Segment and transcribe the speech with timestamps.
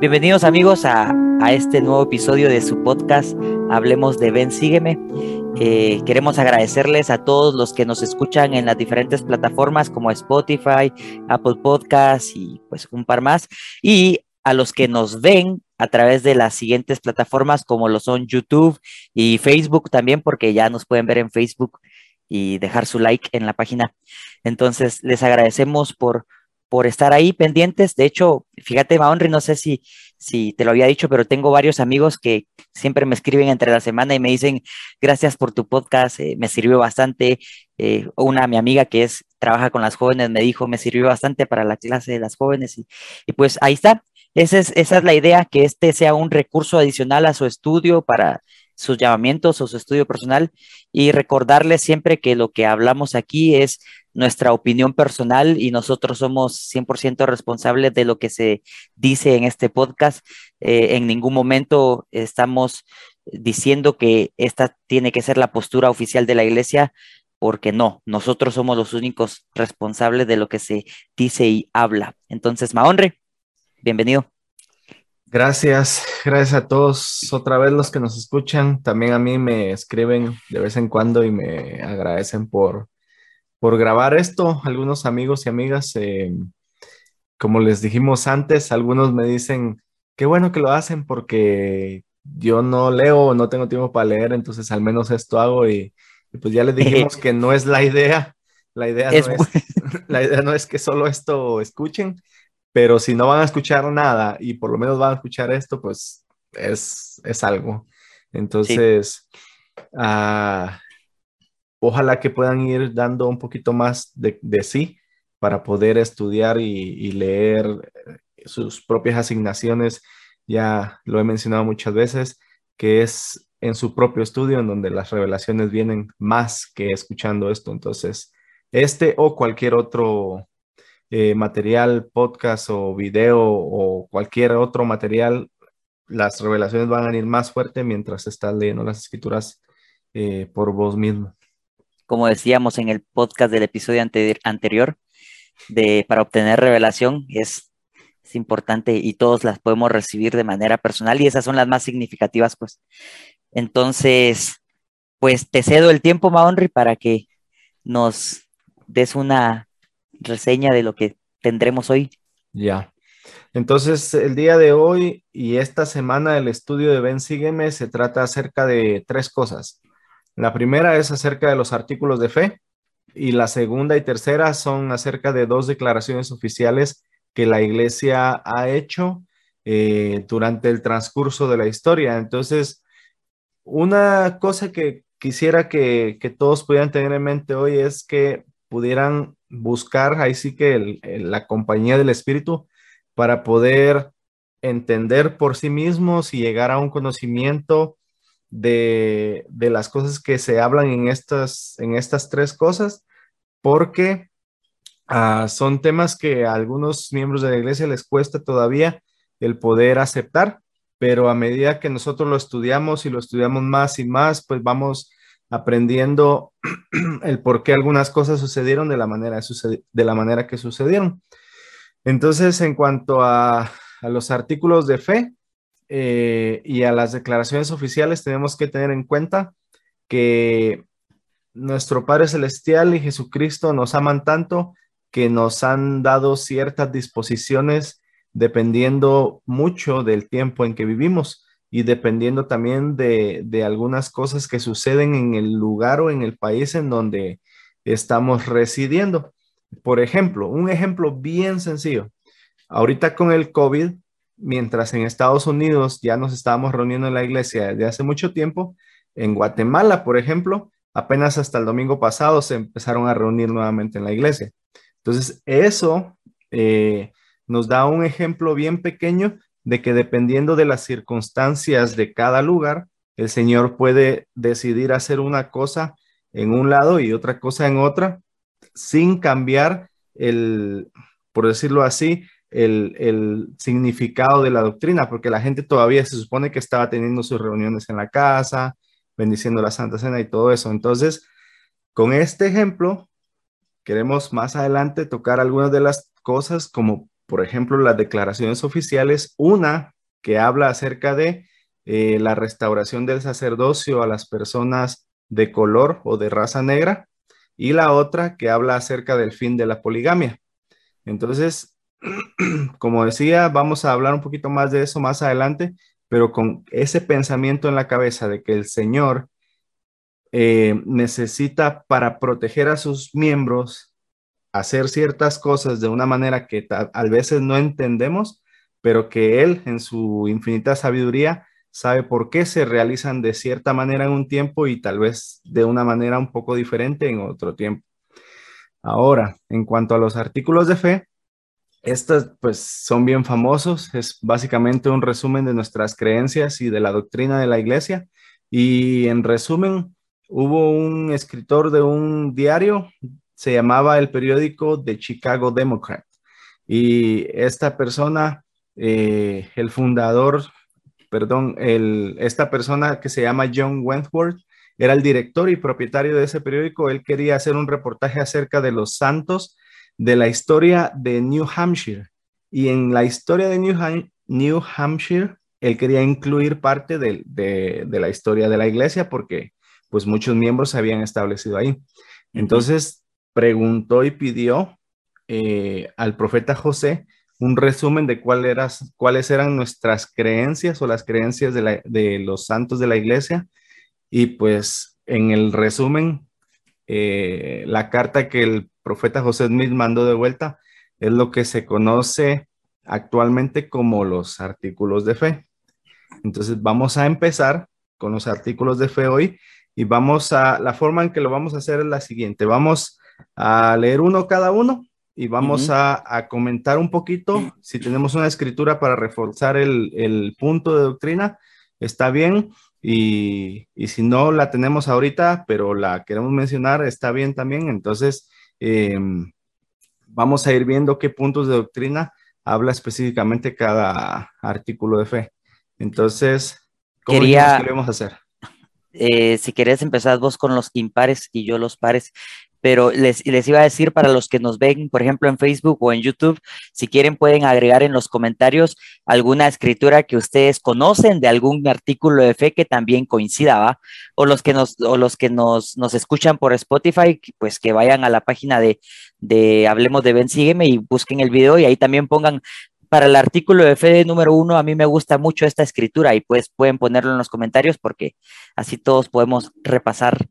[0.00, 1.12] Bienvenidos amigos a,
[1.50, 3.36] este nuevo episodio de su podcast
[3.68, 4.96] Hablemos de Ven, sígueme.
[5.56, 10.92] Eh, queremos agradecerles a todos los que nos escuchan en las diferentes plataformas como Spotify,
[11.28, 13.48] Apple Podcasts y pues un par más.
[13.82, 18.28] Y a los que nos ven a través de las siguientes plataformas como lo son
[18.28, 18.78] YouTube
[19.14, 21.80] y Facebook también, porque ya nos pueden ver en Facebook
[22.28, 23.92] y dejar su like en la página.
[24.44, 26.24] Entonces, les agradecemos por,
[26.68, 27.94] por estar ahí pendientes.
[27.94, 29.82] De hecho, fíjate, Maonri, no sé si,
[30.16, 33.80] si te lo había dicho, pero tengo varios amigos que siempre me escriben entre la
[33.80, 34.62] semana y me dicen,
[35.00, 37.38] gracias por tu podcast, eh, me sirvió bastante.
[37.78, 41.46] Eh, una, mi amiga que es, trabaja con las jóvenes, me dijo, me sirvió bastante
[41.46, 42.78] para la clase de las jóvenes.
[42.78, 42.86] Y,
[43.26, 44.04] y pues ahí está.
[44.34, 48.02] Esa es, esa es la idea, que este sea un recurso adicional a su estudio
[48.02, 48.42] para
[48.78, 50.52] sus llamamientos o su estudio personal
[50.92, 53.80] y recordarles siempre que lo que hablamos aquí es
[54.14, 58.62] nuestra opinión personal y nosotros somos 100% responsables de lo que se
[58.94, 60.24] dice en este podcast.
[60.60, 62.84] Eh, en ningún momento estamos
[63.26, 66.92] diciendo que esta tiene que ser la postura oficial de la iglesia,
[67.38, 70.84] porque no, nosotros somos los únicos responsables de lo que se
[71.16, 72.14] dice y habla.
[72.28, 73.20] Entonces, Mahonre,
[73.82, 74.37] bienvenido.
[75.30, 78.82] Gracias, gracias a todos otra vez los que nos escuchan.
[78.82, 82.88] También a mí me escriben de vez en cuando y me agradecen por,
[83.58, 84.62] por grabar esto.
[84.64, 86.32] Algunos amigos y amigas, eh,
[87.38, 89.82] como les dijimos antes, algunos me dicen,
[90.16, 94.72] qué bueno que lo hacen porque yo no leo, no tengo tiempo para leer, entonces
[94.72, 95.92] al menos esto hago y,
[96.40, 98.34] pues ya les dijimos que no es la idea.
[98.72, 99.28] La idea, es,
[100.08, 102.16] la idea no es que solo esto escuchen,
[102.78, 105.80] pero si no van a escuchar nada y por lo menos van a escuchar esto,
[105.80, 107.88] pues es, es algo.
[108.32, 109.28] Entonces,
[109.96, 110.78] ah,
[111.80, 114.96] ojalá que puedan ir dando un poquito más de, sí
[115.40, 117.66] para poder estudiar y, y, leer
[118.06, 120.00] eh, sus propias asignaciones.
[120.46, 122.38] Ya lo he mencionado muchas veces,
[122.76, 127.72] que es en su propio estudio en donde las revelaciones vienen más que escuchando esto.
[127.72, 128.32] Entonces,
[128.70, 130.46] este o cualquier otro
[131.10, 135.50] eh, material, podcast o video o cualquier otro material,
[136.06, 139.62] las revelaciones van a ir más fuerte mientras estás leyendo las escrituras
[140.14, 141.34] eh, por vos mismo.
[142.06, 144.02] Como decíamos en el podcast del episodio
[144.44, 144.96] anterior,
[145.68, 147.64] de, para obtener revelación es,
[148.34, 152.56] importante y todos las podemos recibir de manera personal y esas son las más significativas,
[152.56, 152.78] pues.
[153.52, 154.56] Entonces,
[155.18, 157.26] pues te cedo el tiempo, Maonri, para que
[157.84, 158.42] nos
[158.86, 159.67] des una
[160.20, 162.10] reseña de lo que tendremos hoy.
[162.52, 162.92] Ya.
[163.52, 168.22] Entonces, el día de hoy y esta semana del estudio de Ben Sígueme se trata
[168.22, 169.80] acerca de tres cosas.
[170.36, 172.60] La primera es acerca de los artículos de fe
[173.14, 178.68] y la segunda y tercera son acerca de dos declaraciones oficiales que la iglesia ha
[178.68, 179.22] hecho
[179.64, 182.18] eh, durante el transcurso de la historia.
[182.18, 182.82] Entonces,
[183.64, 189.36] una cosa que quisiera que, que todos pudieran tener en mente hoy es que pudieran
[189.50, 192.66] buscar ahí sí que la compañía del espíritu
[193.14, 194.12] para poder
[194.62, 197.96] entender por sí mismos y llegar a un conocimiento
[198.50, 203.04] de, las cosas que se hablan en estas, en estas tres cosas,
[203.60, 204.30] porque
[205.06, 209.02] ah, son temas que a algunos miembros de la iglesia les cuesta todavía
[209.40, 210.60] el poder aceptar,
[210.98, 215.10] pero a medida que nosotros lo estudiamos y lo estudiamos más y más, pues vamos
[215.50, 216.52] aprendiendo
[217.22, 221.22] el por qué algunas cosas sucedieron de la manera, de la manera que sucedieron.
[222.04, 223.70] Entonces, en cuanto a,
[224.02, 225.32] los artículos de fe
[225.88, 229.54] eh, y a las declaraciones oficiales, tenemos que tener en cuenta
[230.06, 230.84] que
[231.52, 234.74] nuestro Padre Celestial y Jesucristo nos aman tanto
[235.10, 238.00] que nos han dado ciertas disposiciones
[238.32, 245.14] dependiendo mucho del tiempo en que vivimos y dependiendo también de, algunas cosas que suceden
[245.14, 247.40] en el lugar o en el país en donde
[247.84, 249.32] estamos residiendo.
[249.82, 252.10] Por ejemplo, un ejemplo bien sencillo.
[252.68, 253.92] Ahorita con el COVID,
[254.36, 258.76] mientras en Estados Unidos ya nos estábamos reuniendo en la iglesia desde hace mucho tiempo,
[259.14, 264.04] en Guatemala, por ejemplo, apenas hasta el domingo pasado se empezaron a reunir nuevamente en
[264.04, 264.50] la iglesia.
[264.98, 266.16] Entonces, eso
[266.50, 267.12] eh,
[267.46, 269.38] nos da un ejemplo bien pequeño
[269.68, 272.86] de que dependiendo de las circunstancias de cada lugar,
[273.18, 275.94] el Señor puede decidir hacer una cosa
[276.32, 278.22] en un lado y otra cosa en otra,
[278.74, 280.90] sin cambiar el,
[281.32, 286.60] por decirlo así, el, significado de la doctrina, porque la gente todavía se supone que
[286.60, 288.74] estaba teniendo sus reuniones en la casa,
[289.18, 290.70] bendiciendo la Santa Cena y todo eso.
[290.70, 291.26] Entonces,
[291.92, 293.10] con este ejemplo,
[293.84, 299.94] queremos más adelante tocar algunas de las cosas como por ejemplo, las declaraciones oficiales, una
[300.22, 301.46] que habla acerca de
[301.84, 307.06] eh, la restauración del sacerdocio a las personas de color o de raza negra,
[307.54, 310.38] y la otra que habla acerca del fin de la poligamia.
[311.04, 311.76] Entonces,
[312.78, 315.74] como decía, vamos a hablar un poquito más de eso más adelante,
[316.08, 319.28] pero con ese pensamiento en la cabeza de que el Señor
[320.32, 323.87] eh, necesita para proteger a sus miembros
[324.58, 328.42] hacer ciertas cosas de una manera que a veces no entendemos,
[328.80, 334.04] pero que Él en su infinita sabiduría sabe por qué se realizan de cierta manera
[334.04, 337.84] en un tiempo y tal vez de una manera un poco diferente en otro tiempo.
[338.82, 341.08] Ahora, en cuanto a los artículos de fe,
[341.82, 346.92] estos pues son bien famosos, es básicamente un resumen de nuestras creencias y de la
[346.92, 348.08] doctrina de la iglesia.
[348.50, 349.94] Y en resumen,
[350.28, 352.88] hubo un escritor de un diario,
[353.38, 356.04] se llamaba el periódico The Chicago Democrat.
[356.66, 358.42] Y esta persona,
[358.74, 360.42] eh, el fundador,
[361.08, 364.40] perdón, el, esta persona que se llama John Wentworth,
[364.76, 366.90] era el director y propietario de ese periódico.
[366.90, 369.56] Él quería hacer un reportaje acerca de los santos
[369.96, 372.08] de la historia de New Hampshire.
[372.50, 373.60] Y en la historia de
[374.26, 379.52] New, Hampshire, él quería incluir parte de, la historia de la iglesia porque
[379.90, 381.80] pues muchos miembros se habían establecido ahí.
[382.32, 382.97] Entonces
[383.38, 384.76] preguntó y pidió
[385.28, 387.06] eh, al profeta José
[387.38, 392.96] un resumen de cuáles eran nuestras creencias o las creencias de, los santos de la
[392.96, 393.46] iglesia.
[394.10, 396.26] Y pues en el resumen,
[396.88, 400.58] eh, la carta que el profeta José Smith mandó de vuelta
[400.98, 402.48] es lo que se conoce
[402.84, 405.46] actualmente como los artículos de fe.
[406.24, 407.68] Entonces vamos a empezar
[407.98, 409.38] con los artículos de fe hoy
[409.76, 412.98] y vamos a, la forma en que lo vamos a hacer es la siguiente, vamos
[413.36, 414.84] a leer uno cada uno
[415.14, 420.76] y vamos a, comentar un poquito, si tenemos una escritura para reforzar el, el punto
[420.76, 421.38] de doctrina,
[421.80, 422.50] está bien,
[422.80, 428.28] y, y, si no la tenemos ahorita, pero la queremos mencionar, está bien también, entonces
[428.60, 429.30] Em,
[430.06, 432.12] vamos a ir viendo qué puntos de doctrina
[432.44, 435.32] habla específicamente cada artículo de fe.
[435.78, 436.58] Entonces,
[437.04, 438.16] ¿cómo Quería, queremos hacer?
[438.92, 442.12] Eh, si querés empezar vos con los impares y yo los pares,
[442.60, 445.78] pero les, les, iba a decir para los que nos ven, por ejemplo, en Facebook
[445.80, 446.38] o en YouTube,
[446.72, 448.76] si quieren pueden agregar en los comentarios
[449.06, 453.80] alguna escritura que ustedes conocen de algún artículo de fe que también coincida, ¿va?
[454.14, 458.04] O los que nos, o los que nos, nos escuchan por Spotify, pues que vayan
[458.04, 458.80] a la página de,
[459.18, 462.42] de Hablemos de Ben Sígueme y busquen el video y ahí también pongan
[462.88, 466.20] para el artículo de fe número uno, a mí me gusta mucho esta escritura y
[466.20, 468.16] pues pueden ponerlo en los comentarios porque
[468.56, 470.28] así todos podemos repasar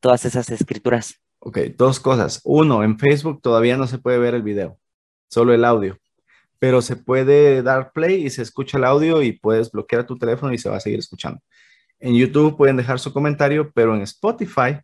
[0.00, 1.20] todas esas escrituras.
[1.40, 2.40] Ok, dos cosas.
[2.44, 4.78] Uno, en Facebook todavía no se puede ver el video,
[5.28, 5.98] solo el audio,
[6.58, 10.52] pero se puede dar play y se escucha el audio y puedes bloquear tu teléfono
[10.52, 11.40] y se va a seguir escuchando.
[12.00, 14.80] En YouTube pueden dejar su comentario, pero en Spotify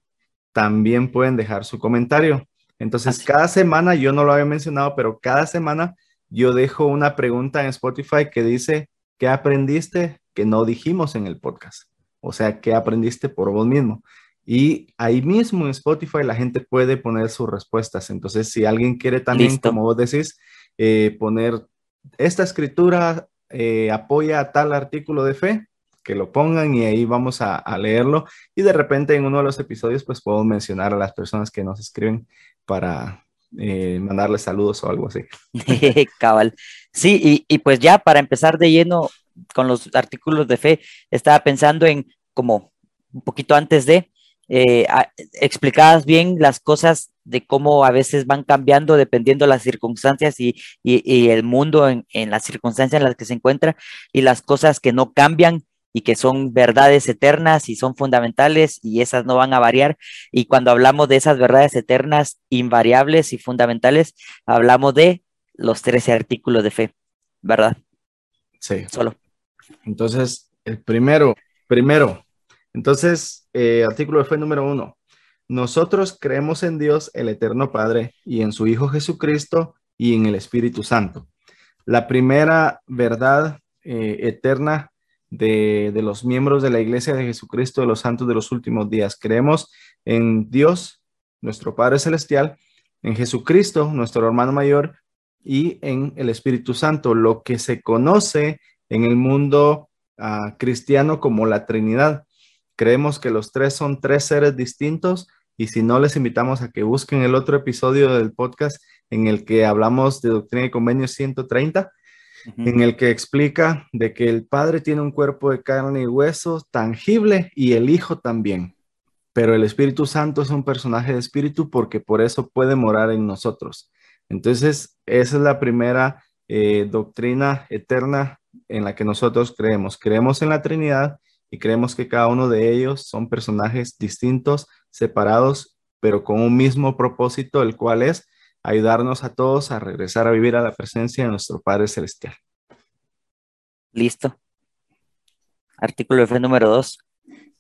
[0.53, 2.47] también pueden dejar su comentario.
[2.79, 5.95] Entonces, cada semana, yo no lo había mencionado, pero cada semana
[6.29, 11.39] yo dejo una pregunta en Spotify que dice, ¿qué aprendiste que no dijimos en el
[11.39, 11.85] podcast?
[12.21, 14.03] O sea, ¿qué aprendiste por vos mismo?
[14.47, 18.11] Y ahí mismo en Spotify la gente puede poner sus respuestas.
[18.11, 20.39] Entonces, si alguien quiere también, como vos decís,
[20.77, 21.67] eh, poner
[22.19, 25.67] esta escritura eh, apoya a tal artículo de fe,
[26.03, 28.27] que lo pongan y ahí vamos a, leerlo.
[28.55, 31.65] Y de repente en uno de los episodios, pues puedo mencionar a las personas que
[31.65, 32.27] nos escriben
[32.67, 33.25] para
[33.59, 35.23] eh, mandarles saludos o algo así.
[36.19, 36.55] Cabal.
[36.93, 39.09] Sí, y, y pues ya para empezar de lleno
[39.55, 42.73] con los artículos de fe, estaba pensando en como
[43.13, 44.11] un poquito antes de
[44.49, 44.87] eh,
[45.41, 50.55] explicadas bien las cosas de cómo a veces van cambiando dependiendo de las circunstancias y,
[50.83, 53.77] el mundo en, las circunstancias en las que se encuentra
[54.13, 59.01] y las cosas que no cambian y que son verdades eternas y son fundamentales y
[59.01, 59.97] esas no van a variar.
[60.33, 65.23] Y cuando hablamos de esas verdades eternas, invariables y fundamentales, hablamos de
[65.55, 66.95] los 13 artículos de fe,
[67.43, 67.77] ¿verdad?
[68.59, 68.87] Sí.
[68.91, 69.15] Solo.
[69.85, 71.37] Entonces, el primero,
[71.69, 72.24] primero,
[72.75, 74.99] entonces, eh, artículo fe número uno.
[75.49, 80.35] Nosotros creemos en Dios, el Eterno Padre, y en su Hijo Jesucristo y en el
[80.35, 81.29] Espíritu Santo.
[81.87, 84.91] La primera verdad eh, eterna
[85.31, 88.91] de, de, los miembros de la Iglesia de Jesucristo de los Santos de los últimos
[88.91, 89.19] días.
[89.21, 89.73] Creemos
[90.05, 91.03] en Dios,
[91.41, 92.57] nuestro Padre Celestial,
[93.03, 94.97] en Jesucristo, nuestro hermano mayor,
[95.45, 101.45] y en el Espíritu Santo, lo que se conoce en el mundo ah, cristiano como
[101.47, 102.25] la Trinidad.
[102.77, 106.83] Creemos que los tres son tres seres distintos Y si no, les invitamos a que
[106.83, 111.93] busquen el otro episodio del podcast en el que hablamos de Doctrina y Convenios 130,
[112.57, 116.67] en el que explica de que el Padre tiene un cuerpo de carne y hueso
[116.73, 118.75] tangible y el Hijo también.
[119.33, 123.27] Pero el Espíritu Santo es un personaje de espíritu porque por eso puede morar en
[123.27, 123.93] nosotros.
[124.29, 129.99] Entonces, esa es la primera eh, doctrina eterna en la que nosotros creemos.
[129.99, 131.19] Creemos en la Trinidad
[131.55, 136.97] y creemos que cada uno de ellos son personajes distintos, separados, pero con un mismo
[136.97, 138.27] propósito, el cual es
[138.65, 142.35] ayudarnos a todos a regresar a vivir a la presencia de nuestro Padre Celestial.
[143.93, 144.37] Listo.
[145.77, 146.99] Artículo F número 2.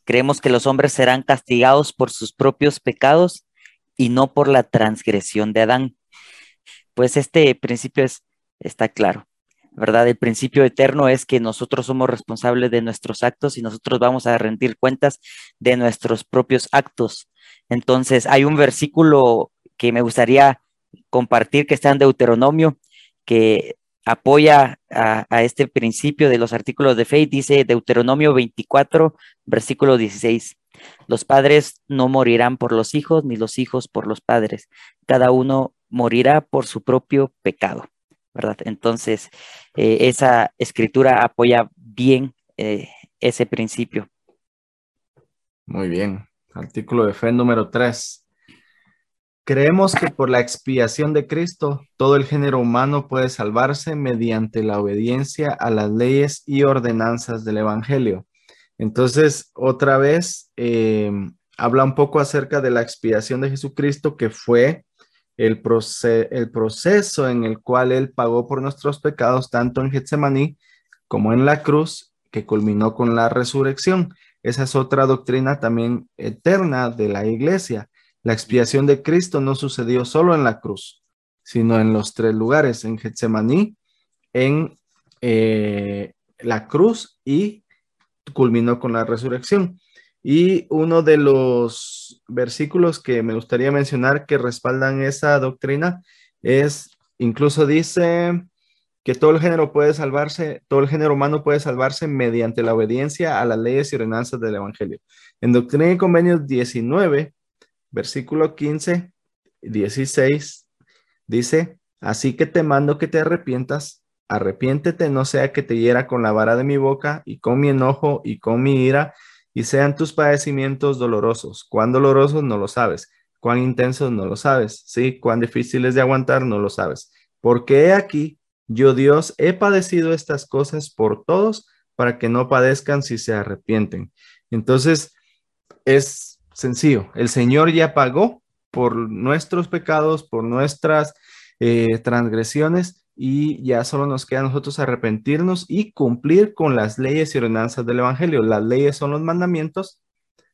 [0.02, 3.46] Creemos que los hombres serán castigados por sus propios pecados
[3.96, 5.96] y no por la transgresión de Adán.
[6.94, 8.24] Pues este principio es,
[8.58, 9.28] está claro,
[9.74, 10.08] ¿verdad?
[10.08, 14.38] El principio eterno es que nosotros somos responsables de nuestros actos y nosotros vamos a
[14.38, 15.20] rendir cuentas
[15.58, 17.28] de nuestros propios actos.
[17.68, 20.60] Entonces, hay un versículo que me gustaría
[21.10, 22.78] compartir que está en Deuteronomio,
[23.24, 27.26] que apoya a, este principio de los artículos de fe.
[27.26, 29.14] Dice Deuteronomio 24,
[29.44, 30.56] versículo 16.
[31.06, 34.68] Los padres no morirán por los hijos, ni los hijos por los padres.
[35.06, 37.86] Cada uno morirá por su propio pecado,
[38.34, 38.56] ¿verdad?
[38.64, 39.30] Entonces,
[39.76, 42.88] eh, esa escritura apoya bien eh,
[43.20, 44.08] ese principio.
[45.66, 46.26] Muy bien.
[46.52, 48.26] Artículo de fe número 3.
[49.44, 54.80] Creemos que por la expiación de Cristo, todo el género humano puede salvarse mediante la
[54.80, 58.26] obediencia a las leyes y ordenanzas del Evangelio.
[58.78, 61.10] Entonces, otra vez, eh,
[61.58, 64.83] habla un poco acerca de la expiación de Jesucristo, que fue
[65.36, 65.62] el,
[66.30, 70.56] el proceso en el cual Él pagó por nuestros pecados, tanto en Getsemaní
[71.08, 74.14] como en la cruz, que culminó con la resurrección.
[74.42, 77.88] Esa es otra doctrina también eterna de la iglesia
[78.24, 81.02] la expiación de Cristo no sucedió solo en la cruz,
[81.42, 83.76] sino en los tres lugares, en Getsemaní,
[84.32, 84.78] en
[85.20, 87.64] eh, la cruz y
[88.32, 89.78] culminó con la resurrección.
[90.22, 96.02] Y uno de los versículos que me gustaría mencionar que respaldan esa doctrina
[96.42, 98.44] es, incluso dice
[99.04, 103.40] que todo el género puede salvarse, todo el género humano puede salvarse mediante la obediencia
[103.40, 104.98] a las leyes y ordenanzas del Evangelio.
[105.42, 107.34] En Doctrina y Convenios 19,
[107.90, 109.12] versículo 15,
[109.60, 110.66] 16,
[111.26, 116.22] dice, así que te mando que te arrepientas, arrepiéntete, no sea que te hiera con
[116.22, 119.14] la vara de mi boca y con mi enojo y con mi ira,
[119.54, 121.64] y sean tus padecimientos dolorosos.
[121.64, 123.08] Cuán dolorosos no lo sabes,
[123.40, 127.12] cuán intensos no lo sabes, sí, cuán difíciles de aguantar no lo sabes.
[127.40, 133.02] Porque he aquí, yo Dios he padecido estas cosas por todos para que no padezcan
[133.02, 134.12] si se arrepienten.
[134.50, 135.14] Entonces,
[135.84, 137.10] es sencillo.
[137.14, 141.14] El Señor ya pagó por nuestros pecados, por nuestras
[141.60, 147.34] eh, transgresiones y ya solo nos queda a nosotros arrepentirnos y cumplir con las leyes
[147.34, 148.42] y ordenanzas del Evangelio.
[148.42, 150.00] Las leyes son los mandamientos,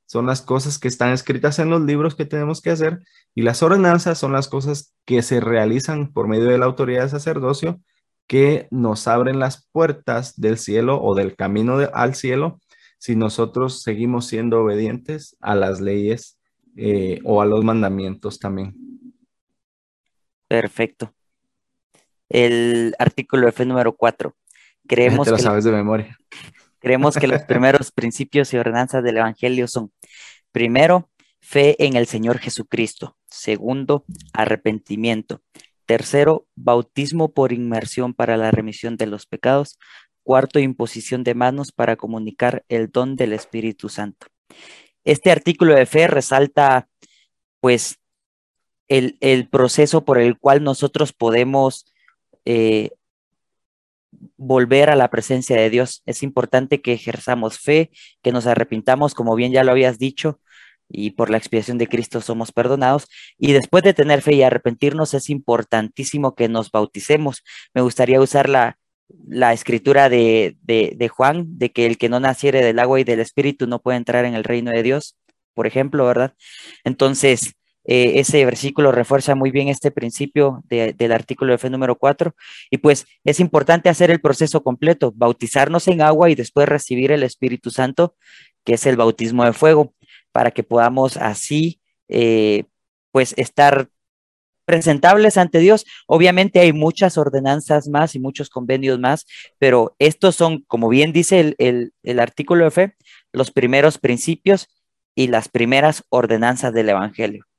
[0.06, 3.00] son las cosas que están escritas en los libros que tenemos que hacer
[3.34, 7.10] y las ordenanzas son las cosas que se realizan por medio de la autoridad de
[7.10, 7.80] sacerdocio
[8.26, 12.60] que nos abren las puertas del cielo o del camino al cielo
[12.98, 16.38] si nosotros seguimos siendo obedientes a las leyes
[16.76, 18.76] eh, o a los mandamientos también.
[20.46, 21.14] Perfecto.
[22.30, 24.34] El artículo F número 4.
[24.86, 26.16] Creemos Te lo sabes de memoria.
[26.78, 29.92] Creemos que los primeros principios y ordenanzas del Evangelio son,
[30.52, 31.10] primero,
[31.40, 33.16] fe en el Señor Jesucristo.
[33.26, 35.42] Segundo, arrepentimiento.
[35.84, 39.78] Tercero, bautismo por inmersión para la remisión de los pecados.
[40.22, 44.28] Cuarto, imposición de manos para comunicar el don del Espíritu Santo.
[45.04, 46.88] Este artículo de fe resalta,
[47.60, 47.98] pues,
[48.90, 51.89] el, proceso por el cual nosotros podemos
[52.44, 52.90] eh,
[54.36, 56.02] volver a la presencia de Dios.
[56.06, 57.90] Es importante que ejerzamos fe,
[58.22, 60.40] que nos arrepintamos, como bien ya lo habías dicho,
[60.88, 63.06] y por la expiación de Cristo somos perdonados.
[63.38, 67.42] Y después de tener fe y arrepentirnos, es importantísimo que nos bauticemos.
[67.74, 68.78] Me gustaría usar la,
[69.28, 70.56] la escritura de,
[71.14, 74.24] Juan, de que el que no naciere del agua y del espíritu no puede entrar
[74.24, 75.16] en el reino de Dios,
[75.54, 76.34] por ejemplo, ¿verdad?
[76.84, 82.34] Entonces, eh, ese versículo refuerza muy bien este principio del artículo de fe número 4.
[82.70, 87.22] Y pues es importante hacer el proceso completo, bautizarnos en agua y después recibir el
[87.22, 88.14] Espíritu Santo,
[88.64, 89.94] que es el bautismo de fuego,
[90.32, 92.64] para que podamos así, eh,
[93.12, 93.88] pues, estar
[94.70, 95.84] presentables ante Dios.
[96.06, 99.26] Obviamente hay muchas ordenanzas más y muchos convenios más,
[99.58, 102.94] pero estos son, como bien dice el, artículo de fe,
[103.32, 104.68] los primeros principios
[105.16, 107.49] y las primeras ordenanzas del Evangelio.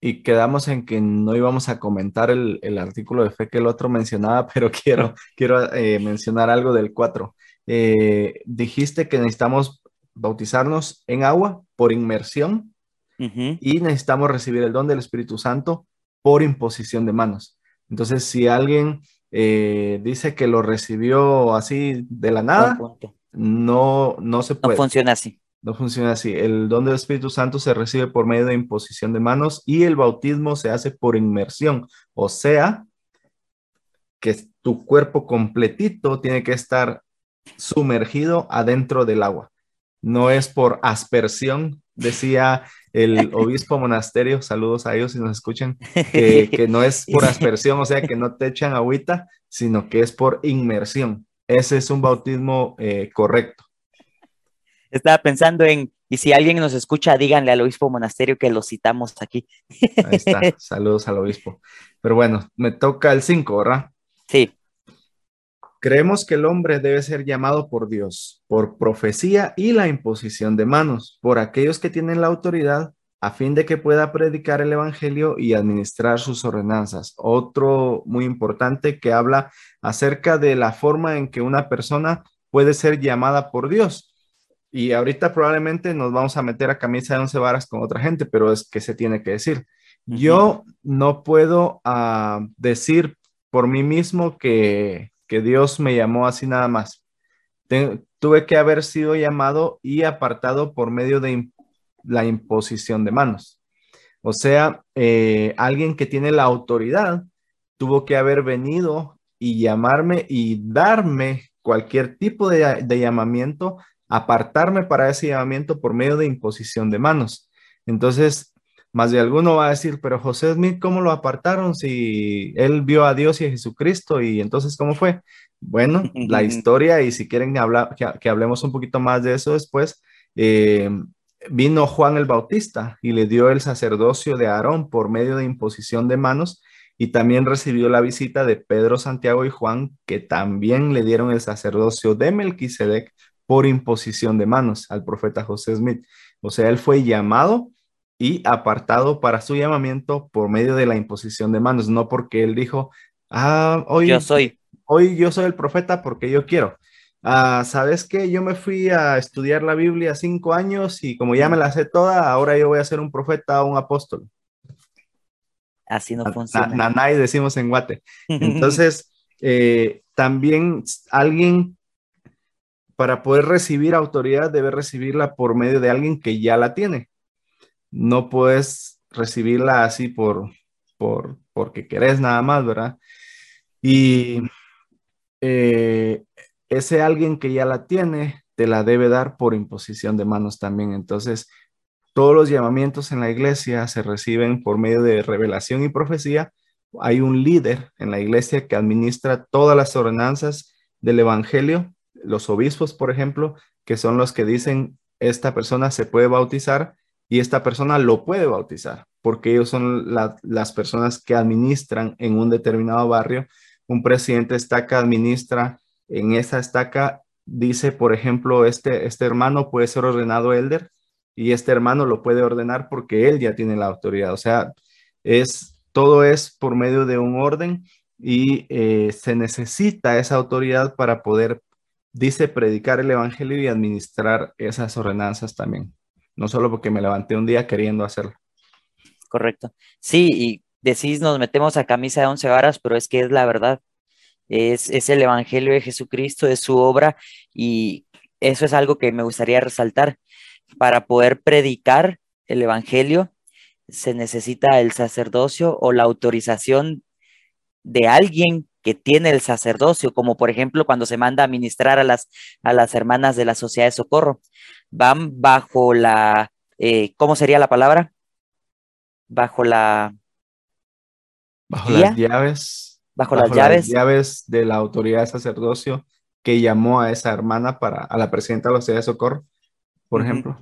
[0.00, 3.88] Y quedamos en que no íbamos a comentar el, artículo de fe que el otro
[3.88, 7.34] mencionaba, pero quiero, quiero eh, mencionar algo del 4.
[7.66, 9.82] Eh, dijiste que necesitamos
[10.14, 12.74] bautizarnos en agua por inmersión
[13.18, 15.86] y necesitamos recibir el don del Espíritu Santo
[16.22, 17.58] por imposición de manos.
[17.90, 22.78] Entonces, si alguien eh, dice que lo recibió así de la nada,
[23.32, 24.76] no, no se puede.
[24.76, 25.39] No funciona así.
[25.62, 26.32] No funciona así.
[26.32, 29.96] El don del Espíritu Santo se recibe por medio de imposición de manos y el
[29.96, 31.86] bautismo se hace por inmersión.
[32.14, 32.86] O sea,
[34.20, 37.02] que tu cuerpo completito tiene que estar
[37.56, 39.50] sumergido adentro del agua.
[40.02, 45.78] No es por aspersión, decía el obispo monasterio, saludos a ellos si nos escuchan,
[46.12, 50.12] que, no es por aspersión, o sea, que no te echan agüita, sino que es
[50.12, 51.26] por inmersión.
[51.46, 53.64] Ese es un bautismo eh, correcto.
[54.90, 59.14] Estaba pensando en, y si alguien nos escucha, díganle al obispo monasterio que lo citamos
[59.20, 59.46] aquí.
[60.04, 61.60] Ahí está, saludos al obispo.
[62.00, 63.90] Pero bueno, me toca el 5, ¿verdad?
[64.28, 64.52] Sí.
[65.80, 70.66] Creemos que el hombre debe ser llamado por Dios, por profecía y la imposición de
[70.66, 72.92] manos, por aquellos que tienen la autoridad,
[73.22, 77.14] a fin de que pueda predicar el Evangelio y administrar sus ordenanzas.
[77.16, 83.00] Otro muy importante que habla acerca de la forma en que una persona puede ser
[83.00, 84.09] llamada por Dios.
[84.72, 88.26] Y ahorita probablemente nos vamos a meter a camisa de once varas con otra gente,
[88.26, 89.66] pero es que se tiene que decir.
[90.06, 93.16] Yo no puedo ah, decir
[93.50, 97.04] por mí mismo que que Dios me llamó así nada más.
[98.18, 101.50] tuve que haber sido llamado y apartado por medio de
[102.02, 103.60] la imposición de manos.
[104.22, 107.22] O sea, eh, alguien que tiene la autoridad
[107.78, 113.78] tuvo que haber venido y llamarme y darme cualquier tipo de, de llamamiento,
[114.10, 117.48] apartarme para ese llamamiento por medio de imposición de manos.
[117.86, 118.52] Entonces,
[118.92, 123.04] más de alguno va a decir, pero José Smith, ¿cómo lo apartaron si él vio
[123.06, 124.20] a Dios y a Jesucristo?
[124.20, 125.20] Y entonces, ¿cómo fue?
[125.60, 130.02] Bueno, la historia, y si quieren hablar, que, hablemos un poquito más de eso después,
[130.34, 130.90] eh,
[131.48, 136.08] vino Juan el Bautista y le dio el sacerdocio de Aarón por medio de imposición
[136.08, 136.62] de manos
[136.98, 141.40] y también recibió la visita de Pedro, Santiago y Juan, que también le dieron el
[141.40, 143.14] sacerdocio de Melquisedec
[143.50, 146.06] por imposición de manos al profeta José Smith.
[146.40, 147.72] O sea, él fue llamado
[148.16, 152.54] y apartado para su llamamiento por medio de la imposición de manos, no porque él
[152.54, 152.92] dijo,
[153.28, 154.56] ah, hoy yo soy.
[154.84, 156.78] Hoy yo soy el profeta porque yo quiero.
[157.24, 158.30] Ah, ¿Sabes qué?
[158.30, 161.86] Yo me fui a estudiar la Biblia cinco años y como ya me la sé
[161.86, 164.28] toda, ahora yo voy a ser un profeta o un apóstol.
[165.88, 166.68] Así no funciona.
[166.68, 168.04] nanay decimos en Guate.
[168.28, 169.10] Entonces,
[169.40, 171.76] eh, también alguien
[173.00, 177.08] para poder recibir autoridad debe recibirla por medio de alguien que ya la tiene
[177.90, 180.50] no puedes recibirla así por,
[180.96, 182.98] por porque querés nada más, ¿verdad?
[183.82, 184.42] Y
[185.40, 186.24] eh,
[186.68, 190.92] ese alguien que ya la tiene, te la debe dar por imposición de manos también.
[190.92, 191.48] Entonces,
[192.12, 196.52] todos los llamamientos en la iglesia se reciben por medio de revelación y profecía.
[197.00, 202.94] Hay un líder en la iglesia que administra todas las ordenanzas del evangelio, los obispos,
[202.94, 206.94] por ejemplo, que son los que dicen, esta persona se puede bautizar
[207.28, 212.50] y esta persona lo puede bautizar, porque ellos son las personas que administran en un
[212.50, 213.46] determinado barrio.
[213.86, 215.78] Un presidente estaca administra
[216.08, 220.90] en esa estaca, dice, por ejemplo, este, este hermano puede ser ordenado elder
[221.36, 224.32] y este hermano lo puede ordenar porque él ya tiene la autoridad.
[224.32, 224.72] O sea,
[225.24, 227.84] es, todo es por medio de un orden
[228.18, 231.62] y eh, se necesita esa autoridad para poder,
[232.12, 235.92] dice, predicar el evangelio y administrar esas ordenanzas también
[236.40, 238.32] no solo porque me levanté un día queriendo hacerlo.
[239.28, 239.74] Correcto.
[240.00, 243.44] Sí, y decís, nos metemos a camisa de once varas, pero es que es la
[243.44, 243.82] verdad.
[244.48, 247.18] Es, es el Evangelio de Jesucristo, es su obra,
[247.52, 248.06] y
[248.40, 250.16] eso es algo que me gustaría resaltar.
[250.78, 253.34] Para poder predicar el Evangelio,
[253.90, 257.02] se necesita el sacerdocio o la autorización
[257.82, 262.04] de alguien que tiene el sacerdocio, como por ejemplo cuando se manda a ministrar a
[262.04, 262.28] las,
[262.62, 264.40] a las hermanas de la Sociedad de Socorro
[264.90, 268.12] van bajo la, eh, ¿cómo sería la palabra?
[269.28, 270.14] Bajo la...
[271.68, 273.00] Bajo las llaves.
[273.14, 273.86] Bajo, las llaves.
[273.86, 276.04] llaves de la autoridad de sacerdocio
[276.42, 279.44] que llamó a esa hermana para, a la presidenta de la Sociedad de Socorro,
[280.08, 280.58] por ejemplo.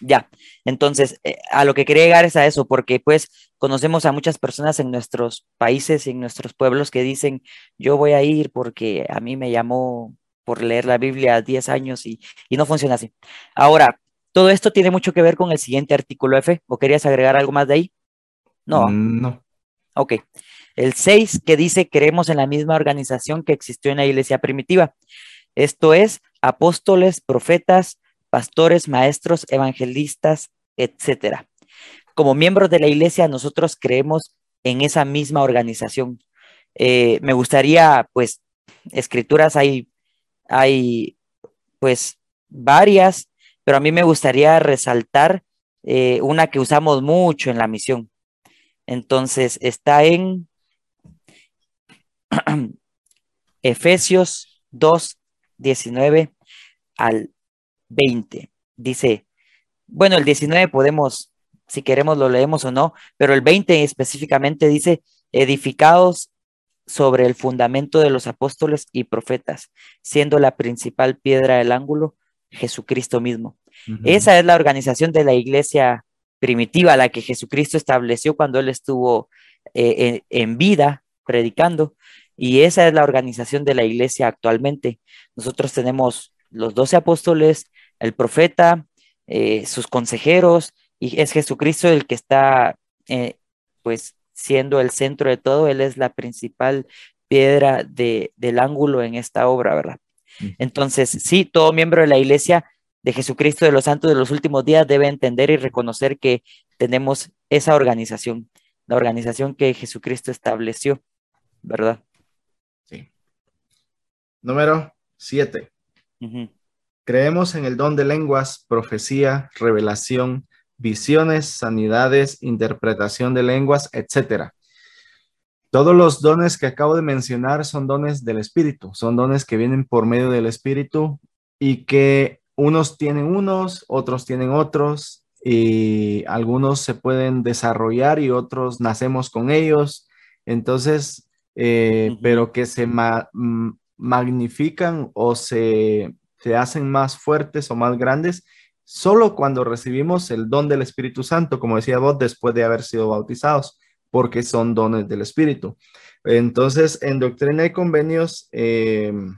[0.00, 0.28] Ya,
[0.64, 3.28] entonces, eh, a lo que quería llegar es a eso, porque pues
[3.58, 7.42] conocemos a muchas personas en nuestros países y en nuestros pueblos que dicen,
[7.78, 12.06] yo voy a ir porque a mí me llamó por leer la Biblia 10 años
[12.06, 13.12] y, no funciona así.
[13.54, 14.00] Ahora,
[14.32, 16.60] Todo esto tiene mucho que ver con el siguiente artículo F.
[16.66, 17.92] ¿O querías agregar algo más de ahí?
[18.66, 18.90] No.
[18.90, 19.42] No.
[19.94, 20.12] Ok.
[20.76, 24.94] El 6 que dice creemos en la misma organización que existió en la iglesia primitiva.
[25.54, 27.98] Esto es apóstoles, profetas,
[28.36, 31.48] pastores, maestros, evangelistas, etcétera.
[32.14, 36.22] Como miembros de la iglesia, nosotros creemos en esa misma organización.
[36.74, 38.42] Eh, me gustaría, pues,
[38.90, 39.88] escrituras hay,
[40.50, 41.16] hay,
[41.78, 42.18] pues,
[42.50, 43.30] varias,
[43.64, 45.42] pero a mí me gustaría resaltar
[45.82, 48.10] eh, una que usamos mucho en la misión.
[48.84, 50.46] Entonces, está en
[53.62, 55.18] Efesios 2,
[55.56, 56.34] 19
[56.98, 57.30] al
[57.88, 58.50] 20.
[58.76, 59.26] Dice,
[59.86, 61.32] bueno, el 19 podemos,
[61.66, 66.30] si queremos lo leemos o no, pero el 20 específicamente dice, edificados
[66.86, 69.70] sobre el fundamento de los apóstoles y profetas,
[70.02, 72.16] siendo la principal piedra del ángulo
[72.50, 73.58] Jesucristo mismo.
[74.04, 76.04] Esa es la organización de la iglesia
[76.38, 79.28] primitiva, la que Jesucristo estableció cuando él estuvo
[79.74, 81.94] eh, en vida predicando.
[82.36, 85.00] Y esa es la organización de la iglesia actualmente.
[85.34, 87.66] Nosotros tenemos los doce apóstoles,
[87.98, 88.86] el profeta,
[89.26, 92.78] eh, sus consejeros, y es Jesucristo el que está,
[93.08, 93.36] eh,
[93.82, 95.68] pues, siendo el centro de todo.
[95.68, 96.86] Él es la principal
[97.28, 99.98] piedra de, del ángulo en esta obra, ¿verdad?
[100.58, 102.64] Entonces, sí, todo miembro de la iglesia
[103.02, 106.42] de Jesucristo de los Santos de los últimos días debe entender y reconocer que
[106.76, 108.50] tenemos esa organización,
[108.86, 111.02] la organización que Jesucristo estableció,
[111.62, 112.02] ¿verdad?
[114.42, 114.94] Número
[116.18, 116.50] 7.
[117.04, 124.50] Creemos en el don de lenguas, profecía, revelación, visiones, sanidades, interpretación de lenguas, etc.
[125.70, 129.84] Todos los dones que acabo de mencionar son dones del Espíritu, son dones que vienen
[129.84, 131.20] por medio del Espíritu
[131.58, 138.80] y que unos tienen unos, otros tienen otros, y algunos se pueden desarrollar y otros
[138.80, 140.08] nacemos con ellos.
[140.44, 142.88] Entonces, eh, pero que se
[143.96, 148.44] magnifican o se, se hacen más fuertes o más grandes
[148.86, 153.08] solo cuando recibimos el don del Espíritu Santo, como decía vos, después de haber sido
[153.08, 153.78] bautizados,
[154.10, 155.76] porque son dones del Espíritu.
[156.24, 159.36] Entonces, en Doctrina y Convenios, em,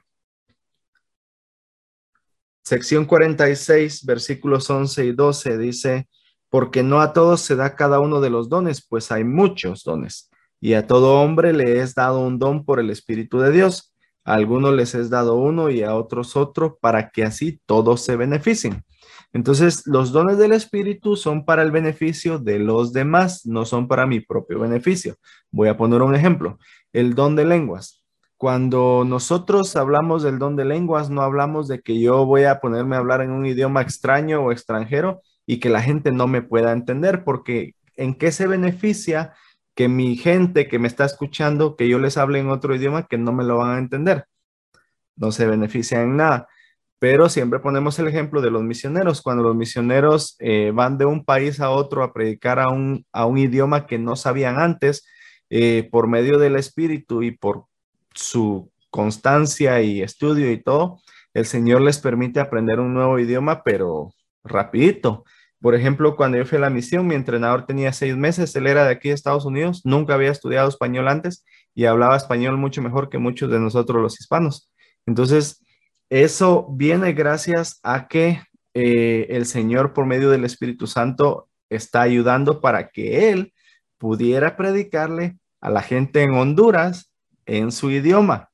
[2.62, 6.08] sección 46, versículos 11 y 12, dice,
[6.50, 10.30] porque no a todos se da cada uno de los dones, pues hay muchos dones,
[10.60, 13.94] y a todo hombre le es dado un don por el Espíritu de Dios
[14.34, 18.84] algunos les es dado uno y a otros otro para que así todos se beneficien.
[19.32, 24.06] Entonces, los dones del Espíritu son para el beneficio de los demás, no son para
[24.06, 25.16] mi propio beneficio.
[25.50, 26.58] Voy a poner un ejemplo.
[26.92, 28.04] El don de lenguas.
[28.36, 32.96] Cuando nosotros hablamos del don de lenguas, no hablamos de que yo voy a ponerme
[32.96, 36.72] a hablar en un idioma extraño o extranjero y que la gente no me pueda
[36.72, 39.34] entender, porque ¿en qué se beneficia
[39.78, 43.16] que mi gente que me está escuchando, que yo les hable en otro idioma que
[43.16, 44.24] no me lo van a entender.
[45.14, 46.48] No se benefician en nada.
[46.98, 49.22] Pero siempre ponemos el ejemplo de los misioneros.
[49.22, 53.24] Cuando los misioneros eh, van de un país a otro a predicar a un, a
[53.24, 55.06] un idioma que no sabían antes,
[55.48, 57.66] eh, por medio del Espíritu y por
[58.12, 60.98] su constancia y estudio y todo,
[61.34, 64.12] el Señor les permite aprender un nuevo idioma, pero
[64.42, 65.24] rapidito.
[65.60, 68.84] Por ejemplo, cuando yo fui a la misión, mi entrenador tenía seis meses, él era
[68.84, 71.44] de aquí de Estados Unidos, nunca había estudiado español antes
[71.74, 74.70] y hablaba español mucho mejor que muchos de nosotros los hispanos.
[75.04, 75.64] Entonces,
[76.10, 78.40] eso viene gracias a que
[78.74, 83.52] eh, el Señor por medio del Espíritu Santo está ayudando para que Él
[83.98, 87.12] pudiera predicarle a la gente en Honduras
[87.46, 88.50] en su idioma.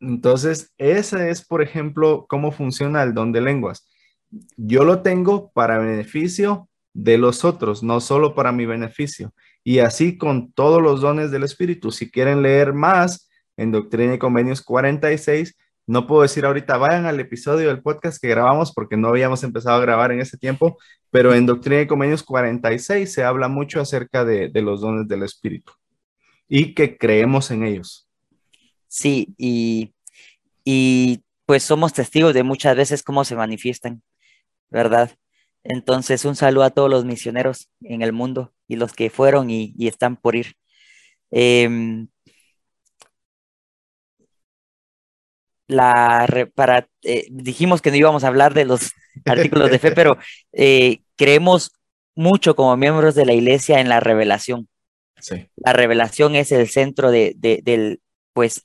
[0.00, 3.88] Entonces, ese es, por ejemplo, cómo funciona el don de lenguas
[4.56, 9.32] yo lo tengo para beneficio de los otros, no solo para mi beneficio.
[9.64, 11.90] Y así con todos los dones del Espíritu.
[11.90, 17.18] Si quieren leer más en Doctrina y Convenios 46, no puedo decir ahorita, vayan al
[17.20, 20.78] episodio del podcast que grabamos porque no habíamos empezado a grabar en ese tiempo,
[21.10, 25.72] pero en Doctrina y Convenios 46 se habla mucho acerca de, los dones del Espíritu
[26.48, 28.08] y que creemos en ellos.
[28.86, 29.92] Sí, y,
[30.64, 34.02] y pues somos testigos de muchas veces cómo se manifiestan.
[34.72, 35.12] ¿Verdad?
[35.64, 39.74] Entonces, un saludo a todos los misioneros en el mundo y los que fueron y,
[39.86, 40.56] están por ir.
[41.30, 42.08] Em,
[45.68, 48.92] la, para, eh, dijimos que no íbamos a hablar de los
[49.26, 50.18] artículos de fe, pero
[50.52, 51.72] eh, creemos
[52.14, 54.68] mucho como miembros de la iglesia en la revelación.
[55.54, 58.00] La revelación es el centro de, del,
[58.32, 58.64] pues,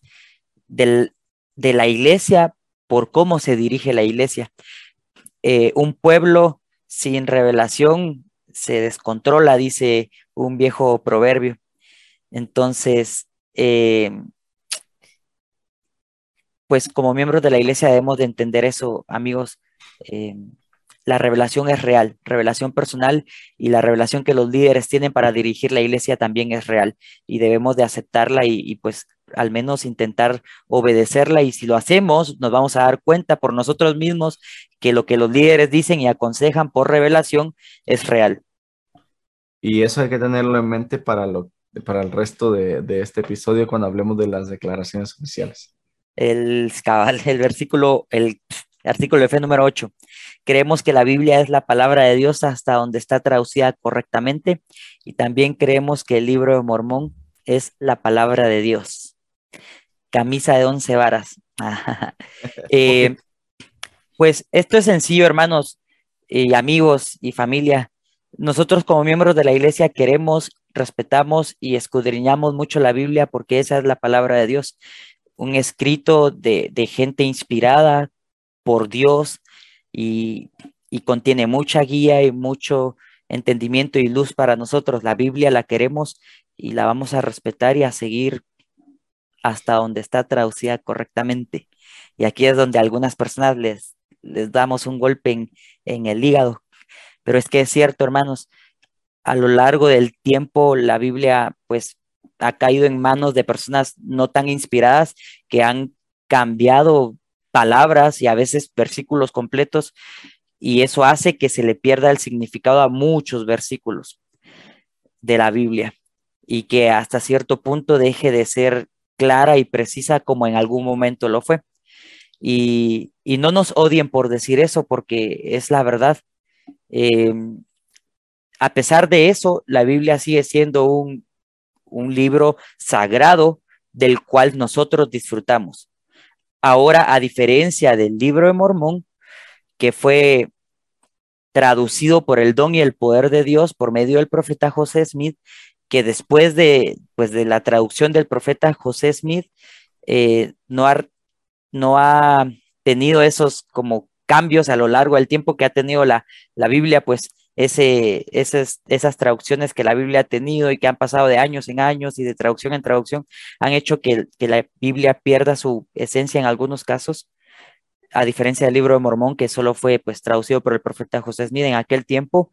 [0.68, 1.14] del,
[1.56, 2.56] de la iglesia
[2.88, 4.52] por cómo se dirige la iglesia.
[5.50, 11.56] Eh, un pueblo sin revelación se descontrola, dice un viejo proverbio.
[12.32, 14.12] Entonces, eh,
[16.68, 19.58] pues como miembros de la iglesia debemos de entender eso, amigos.
[20.12, 20.36] Eh,
[21.08, 23.24] la revelación es real, revelación personal
[23.58, 27.40] y la revelación que los líderes tienen para dirigir la iglesia también es real y
[27.40, 32.52] debemos de aceptarla y, y, pues al menos intentar obedecerla y si lo hacemos nos
[32.52, 34.42] vamos a dar cuenta por nosotros mismos
[34.82, 38.42] que lo que los líderes dicen y aconsejan por revelación es real.
[39.62, 41.52] Y eso hay que tenerlo en mente para, lo,
[41.86, 45.74] para el resto de, de este episodio cuando hablemos de las declaraciones oficiales.
[46.18, 46.70] El,
[47.26, 48.42] el versículo, el
[48.84, 49.90] artículo de fe número 8.
[50.48, 54.62] Creemos que la Biblia es la palabra de Dios hasta donde está traducida correctamente
[55.04, 59.18] y también creemos que el libro de Mormón es la palabra de Dios.
[60.10, 61.42] Camisa de once varas.
[62.70, 63.18] eh,
[64.16, 65.82] pues esto es sencillo, hermanos
[66.30, 67.92] y amigos y familia.
[68.38, 73.80] Nosotros como miembros de la iglesia queremos, respetamos y escudriñamos mucho la Biblia porque esa
[73.80, 74.80] es la palabra de Dios.
[75.36, 78.12] Un escrito de, de gente inspirada
[78.64, 79.42] por Dios
[79.98, 80.52] y,
[81.06, 82.98] contiene mucha guía y mucho
[83.30, 85.04] entendimiento y luz para nosotros.
[85.04, 86.20] La Biblia la queremos
[86.56, 88.44] y la vamos a respetar y a seguir
[89.44, 91.68] hasta donde está traducida correctamente.
[92.18, 95.52] Y aquí es donde algunas personas les, les damos un golpe en,
[95.86, 96.62] en el hígado.
[97.24, 98.50] Pero es que es cierto, hermanos,
[99.24, 101.98] a lo largo del tiempo la Biblia pues
[102.40, 105.16] ha caído en manos de personas no tan inspiradas
[105.48, 105.96] que han
[106.28, 107.16] cambiado
[107.52, 109.94] palabras y a veces versículos completos
[110.60, 114.20] y eso hace que se le pierda el significado a muchos versículos
[115.22, 115.94] de la Biblia
[116.46, 121.30] y que hasta cierto punto deje de ser clara y precisa como en algún momento
[121.30, 121.62] lo fue.
[122.40, 126.20] Y, y no nos odien por decir eso porque es la verdad.
[126.90, 127.34] Eh,
[128.60, 131.26] a pesar de eso, la Biblia sigue siendo un,
[131.86, 135.90] un libro sagrado del cual nosotros disfrutamos.
[136.62, 139.06] Ahora, a diferencia del libro de Mormón,
[139.78, 140.50] que fue
[141.52, 145.38] traducido por el don y el poder de Dios por medio del profeta José Smith,
[145.90, 149.48] que después de, pues, de la traducción del profeta José Smith,
[150.06, 151.06] eh, no, ha,
[151.72, 152.50] no ha
[152.84, 157.02] tenido esos como cambios a lo largo del tiempo que ha tenido la, la Biblia,
[157.04, 161.40] pues ese, esas, esas traducciones que la Biblia ha tenido y que han pasado de
[161.40, 163.28] años en años y de traducción en traducción,
[163.60, 167.28] han hecho que, que la Biblia pierda su esencia en algunos casos,
[168.14, 171.48] a diferencia del libro de Mormón, que solo fue pues traducido por el profeta José
[171.48, 172.52] Smith en aquel tiempo,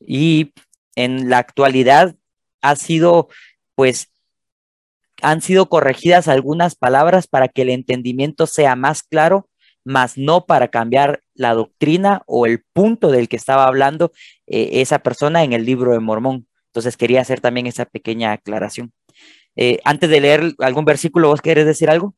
[0.00, 0.52] y
[0.96, 2.16] en la actualidad
[2.60, 3.28] ha sido
[3.76, 4.10] pues
[5.22, 9.48] han sido corregidas algunas palabras para que el entendimiento sea más claro
[9.84, 14.12] más no para cambiar la doctrina o el punto del que estaba hablando
[14.46, 16.46] eh, esa persona en el libro de Mormón.
[16.66, 18.92] Entonces quería hacer también esa pequeña aclaración.
[19.56, 22.14] Eh, antes de leer algún versículo, ¿vos querés decir algo?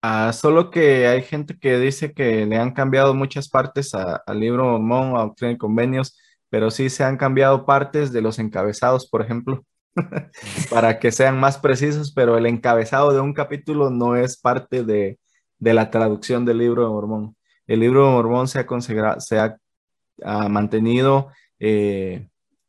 [0.00, 4.78] Ah, solo que hay gente que dice que le han cambiado muchas partes al libro
[4.78, 9.20] Mormón, a Doctrina y Convenios, pero sí se han cambiado partes de los encabezados, por
[9.20, 9.66] ejemplo,
[10.70, 15.18] para que sean más precisos, pero el encabezado de un capítulo no es parte de,
[15.58, 17.36] de la traducción del libro de Mormón.
[17.66, 19.58] El libro de Mormón se ha, se ha,
[20.48, 22.28] mantenido eh,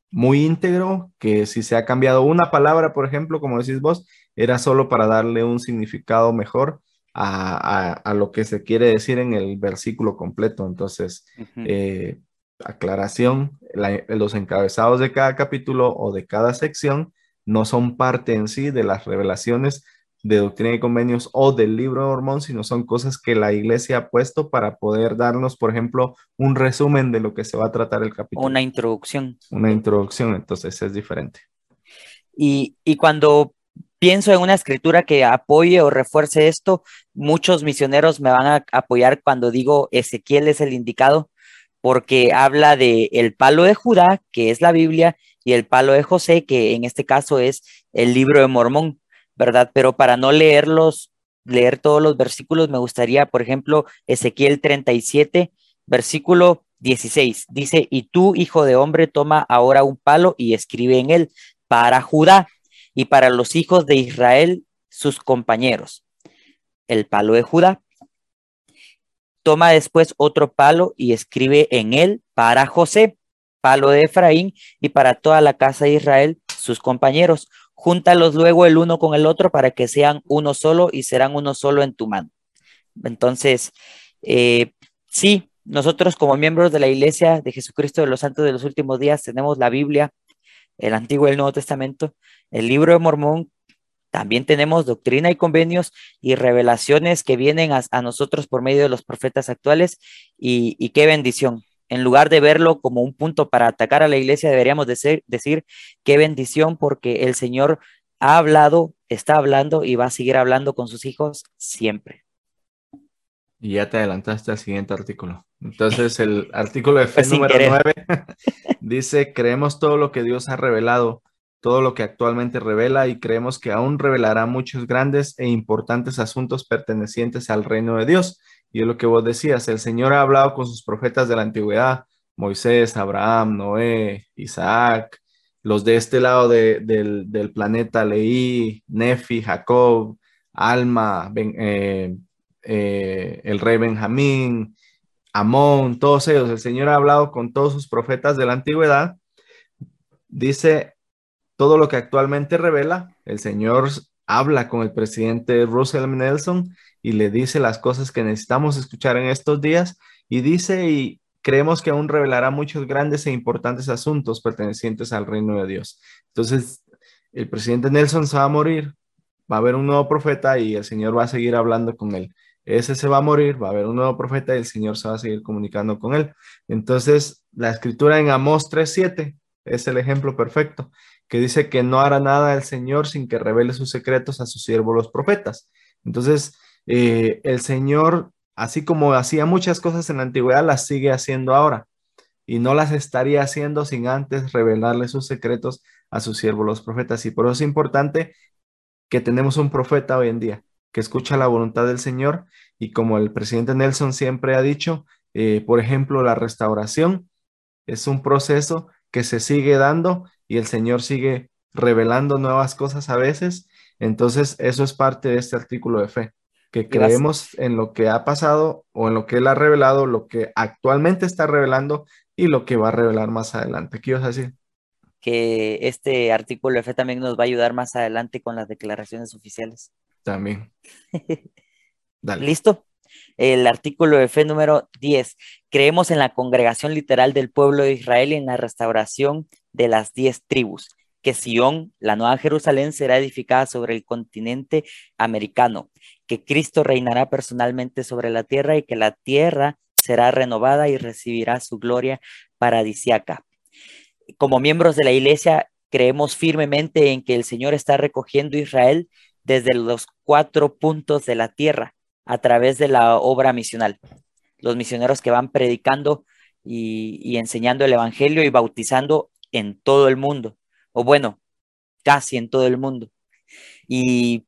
[0.09, 4.57] muy íntegro, que si se ha cambiado una palabra, por ejemplo, como decís vos, era
[4.57, 6.81] solo para darle un significado mejor
[7.13, 10.65] a, lo que se quiere decir en el versículo completo.
[10.67, 12.19] Entonces, eh,
[12.63, 13.59] aclaración,
[14.07, 17.13] los encabezados de cada capítulo o de cada sección
[17.45, 19.85] no son parte en sí de las revelaciones
[20.25, 23.97] de doctrina y convenios o del libro de Mormón, sino son cosas que la iglesia
[23.97, 27.71] ha puesto para poder darnos, por ejemplo, un resumen de lo que se va a
[27.71, 28.47] tratar el capítulo.
[28.47, 29.37] Una introducción.
[29.51, 31.41] Una introducción, entonces es diferente.
[32.35, 33.53] Y, y cuando
[33.99, 36.81] pienso en una escritura que apoye o refuerce esto,
[37.13, 41.29] muchos misioneros me van a apoyar cuando digo Ezequiel es el indicado,
[41.81, 46.01] porque habla de el palo de Judá, que es la Biblia, y el palo de
[46.01, 47.61] José, que en este caso es
[47.93, 48.99] el libro de Mormón.
[49.35, 49.71] ¿Verdad?
[49.73, 51.11] Pero para no leerlos,
[51.45, 55.51] leer todos los versículos, me gustaría, por ejemplo, Ezequiel 37,
[55.85, 57.45] versículo 16.
[57.49, 61.31] Dice, y tú, hijo de hombre, toma ahora un palo y escribe en él
[61.67, 62.47] para Judá
[62.93, 66.05] y para los hijos de Israel, sus compañeros.
[66.87, 67.81] El palo de Judá.
[69.43, 73.17] Toma después otro palo y escribe en él para José,
[73.61, 77.47] palo de Efraín y para toda la casa de Israel, sus compañeros
[77.85, 81.53] Júntalos luego el uno con el otro para que sean uno solo y serán uno
[81.53, 82.31] solo en tu mano.
[83.03, 83.73] Entonces,
[84.23, 84.71] eh,
[85.05, 88.99] sí, nosotros como miembros de la Iglesia de Jesucristo de los Santos de los Últimos
[88.99, 90.09] Días tenemos la Biblia,
[90.79, 92.15] el Antiguo y el Nuevo Testamento,
[92.49, 93.51] el libro de Mormón,
[94.09, 99.03] también tenemos doctrina y convenios y revelaciones que vienen a, nosotros por medio de los
[99.03, 99.99] profetas actuales
[100.39, 101.61] y, qué bendición.
[101.89, 105.65] En lugar de verlo como un punto para atacar a la iglesia, deberíamos decir, decir
[106.03, 107.79] qué bendición porque el Señor
[108.19, 112.23] ha hablado, está hablando y va a seguir hablando con sus hijos siempre.
[113.59, 115.45] Y ya te adelantaste al siguiente artículo.
[115.61, 117.93] Entonces, el artículo de fe número 9
[118.81, 121.23] dice, creemos todo lo que Dios ha revelado
[121.65, 126.63] todo lo que actualmente revela y creemos que aún revelará muchos grandes e importantes asuntos
[126.63, 128.39] pertenecientes al reino de Dios.
[128.75, 131.43] Y es lo que vos decías, el Señor ha hablado con sus profetas de la
[131.43, 132.03] antigüedad,
[132.35, 135.17] Moisés, Abraham, Noé, Isaac,
[135.63, 140.17] los de este lado del, planeta, Leí, Nefi, Jacob,
[140.51, 142.17] Alma, eh,
[142.63, 144.75] eh, el rey Benjamín,
[145.31, 146.49] Amón, todos ellos.
[146.49, 149.15] El Señor ha hablado con todos sus profetas de la antigüedad.
[150.27, 150.95] Dice
[151.55, 153.87] todo lo que actualmente revela, el señor
[154.27, 156.09] habla con el presidente Russell.
[156.09, 161.21] Nelson y le dice las cosas que necesitamos escuchar en estos días y dice y
[161.43, 166.01] creemos que aún revelará muchos grandes e importantes asuntos pertenecientes al reino de Dios.
[166.29, 166.83] Entonces,
[167.31, 168.95] el presidente Nelson se va a morir,
[169.51, 172.33] va a haber un nuevo profeta y el Señor va a seguir hablando con él.
[172.65, 175.07] Ese se va a morir, va a haber un nuevo profeta y el Señor se
[175.07, 176.33] va a seguir comunicando con él.
[176.67, 180.89] Entonces, la escritura en Amós 3.7 es el ejemplo perfecto
[181.27, 184.63] que dice que no hará nada el Señor sin que revele sus secretos a sus
[184.63, 185.69] siervos los profetas.
[186.03, 191.55] Entonces, eh, el Señor, así como hacía muchas cosas en la antigüedad, las sigue haciendo
[191.55, 191.87] ahora
[192.45, 197.25] y no las estaría haciendo sin antes revelarle sus secretos a sus siervos los profetas.
[197.25, 198.35] Y por eso es importante
[199.09, 202.45] que tenemos un profeta hoy en día que escucha la voluntad del Señor
[202.79, 207.29] y como el presidente Nelson siempre ha dicho, eh, por ejemplo, la restauración
[207.85, 213.17] es un proceso que se sigue dando y el Señor sigue revelando nuevas cosas a
[213.17, 213.67] veces.
[213.99, 216.33] Entonces, eso es parte de este artículo de fe,
[216.75, 220.27] que creemos en lo que ha pasado o en lo que Él ha revelado, lo
[220.27, 224.01] que actualmente está revelando y lo que va a revelar más adelante.
[224.01, 224.55] ¿Qué ibas a decir?
[225.21, 229.33] Que este artículo de fe también nos va a ayudar más adelante con las declaraciones
[229.33, 229.93] oficiales.
[230.23, 230.73] También.
[232.21, 232.45] Dale.
[232.45, 232.83] ¿Listo?
[233.37, 235.37] El artículo de fe número 10.
[235.69, 240.11] Creemos en la congregación literal del pueblo de Israel y en la restauración de las
[240.11, 240.89] diez tribus,
[241.21, 244.83] que Sión, la nueva Jerusalén, será edificada sobre el continente
[245.17, 245.89] americano,
[246.27, 251.59] que Cristo reinará personalmente sobre la tierra y que la tierra será renovada y recibirá
[251.59, 252.21] su gloria
[252.57, 253.45] paradisiaca.
[254.37, 259.09] Como miembros de la iglesia, creemos firmemente en que el Señor está recogiendo Israel
[259.43, 263.99] desde los cuatro puntos de la tierra a través de la obra misional.
[264.59, 266.25] Los misioneros que van predicando
[266.63, 270.57] y, enseñando el Evangelio y bautizando en todo el mundo,
[270.91, 271.39] o bueno,
[272.03, 273.09] casi en todo el mundo.
[273.87, 274.45] Y,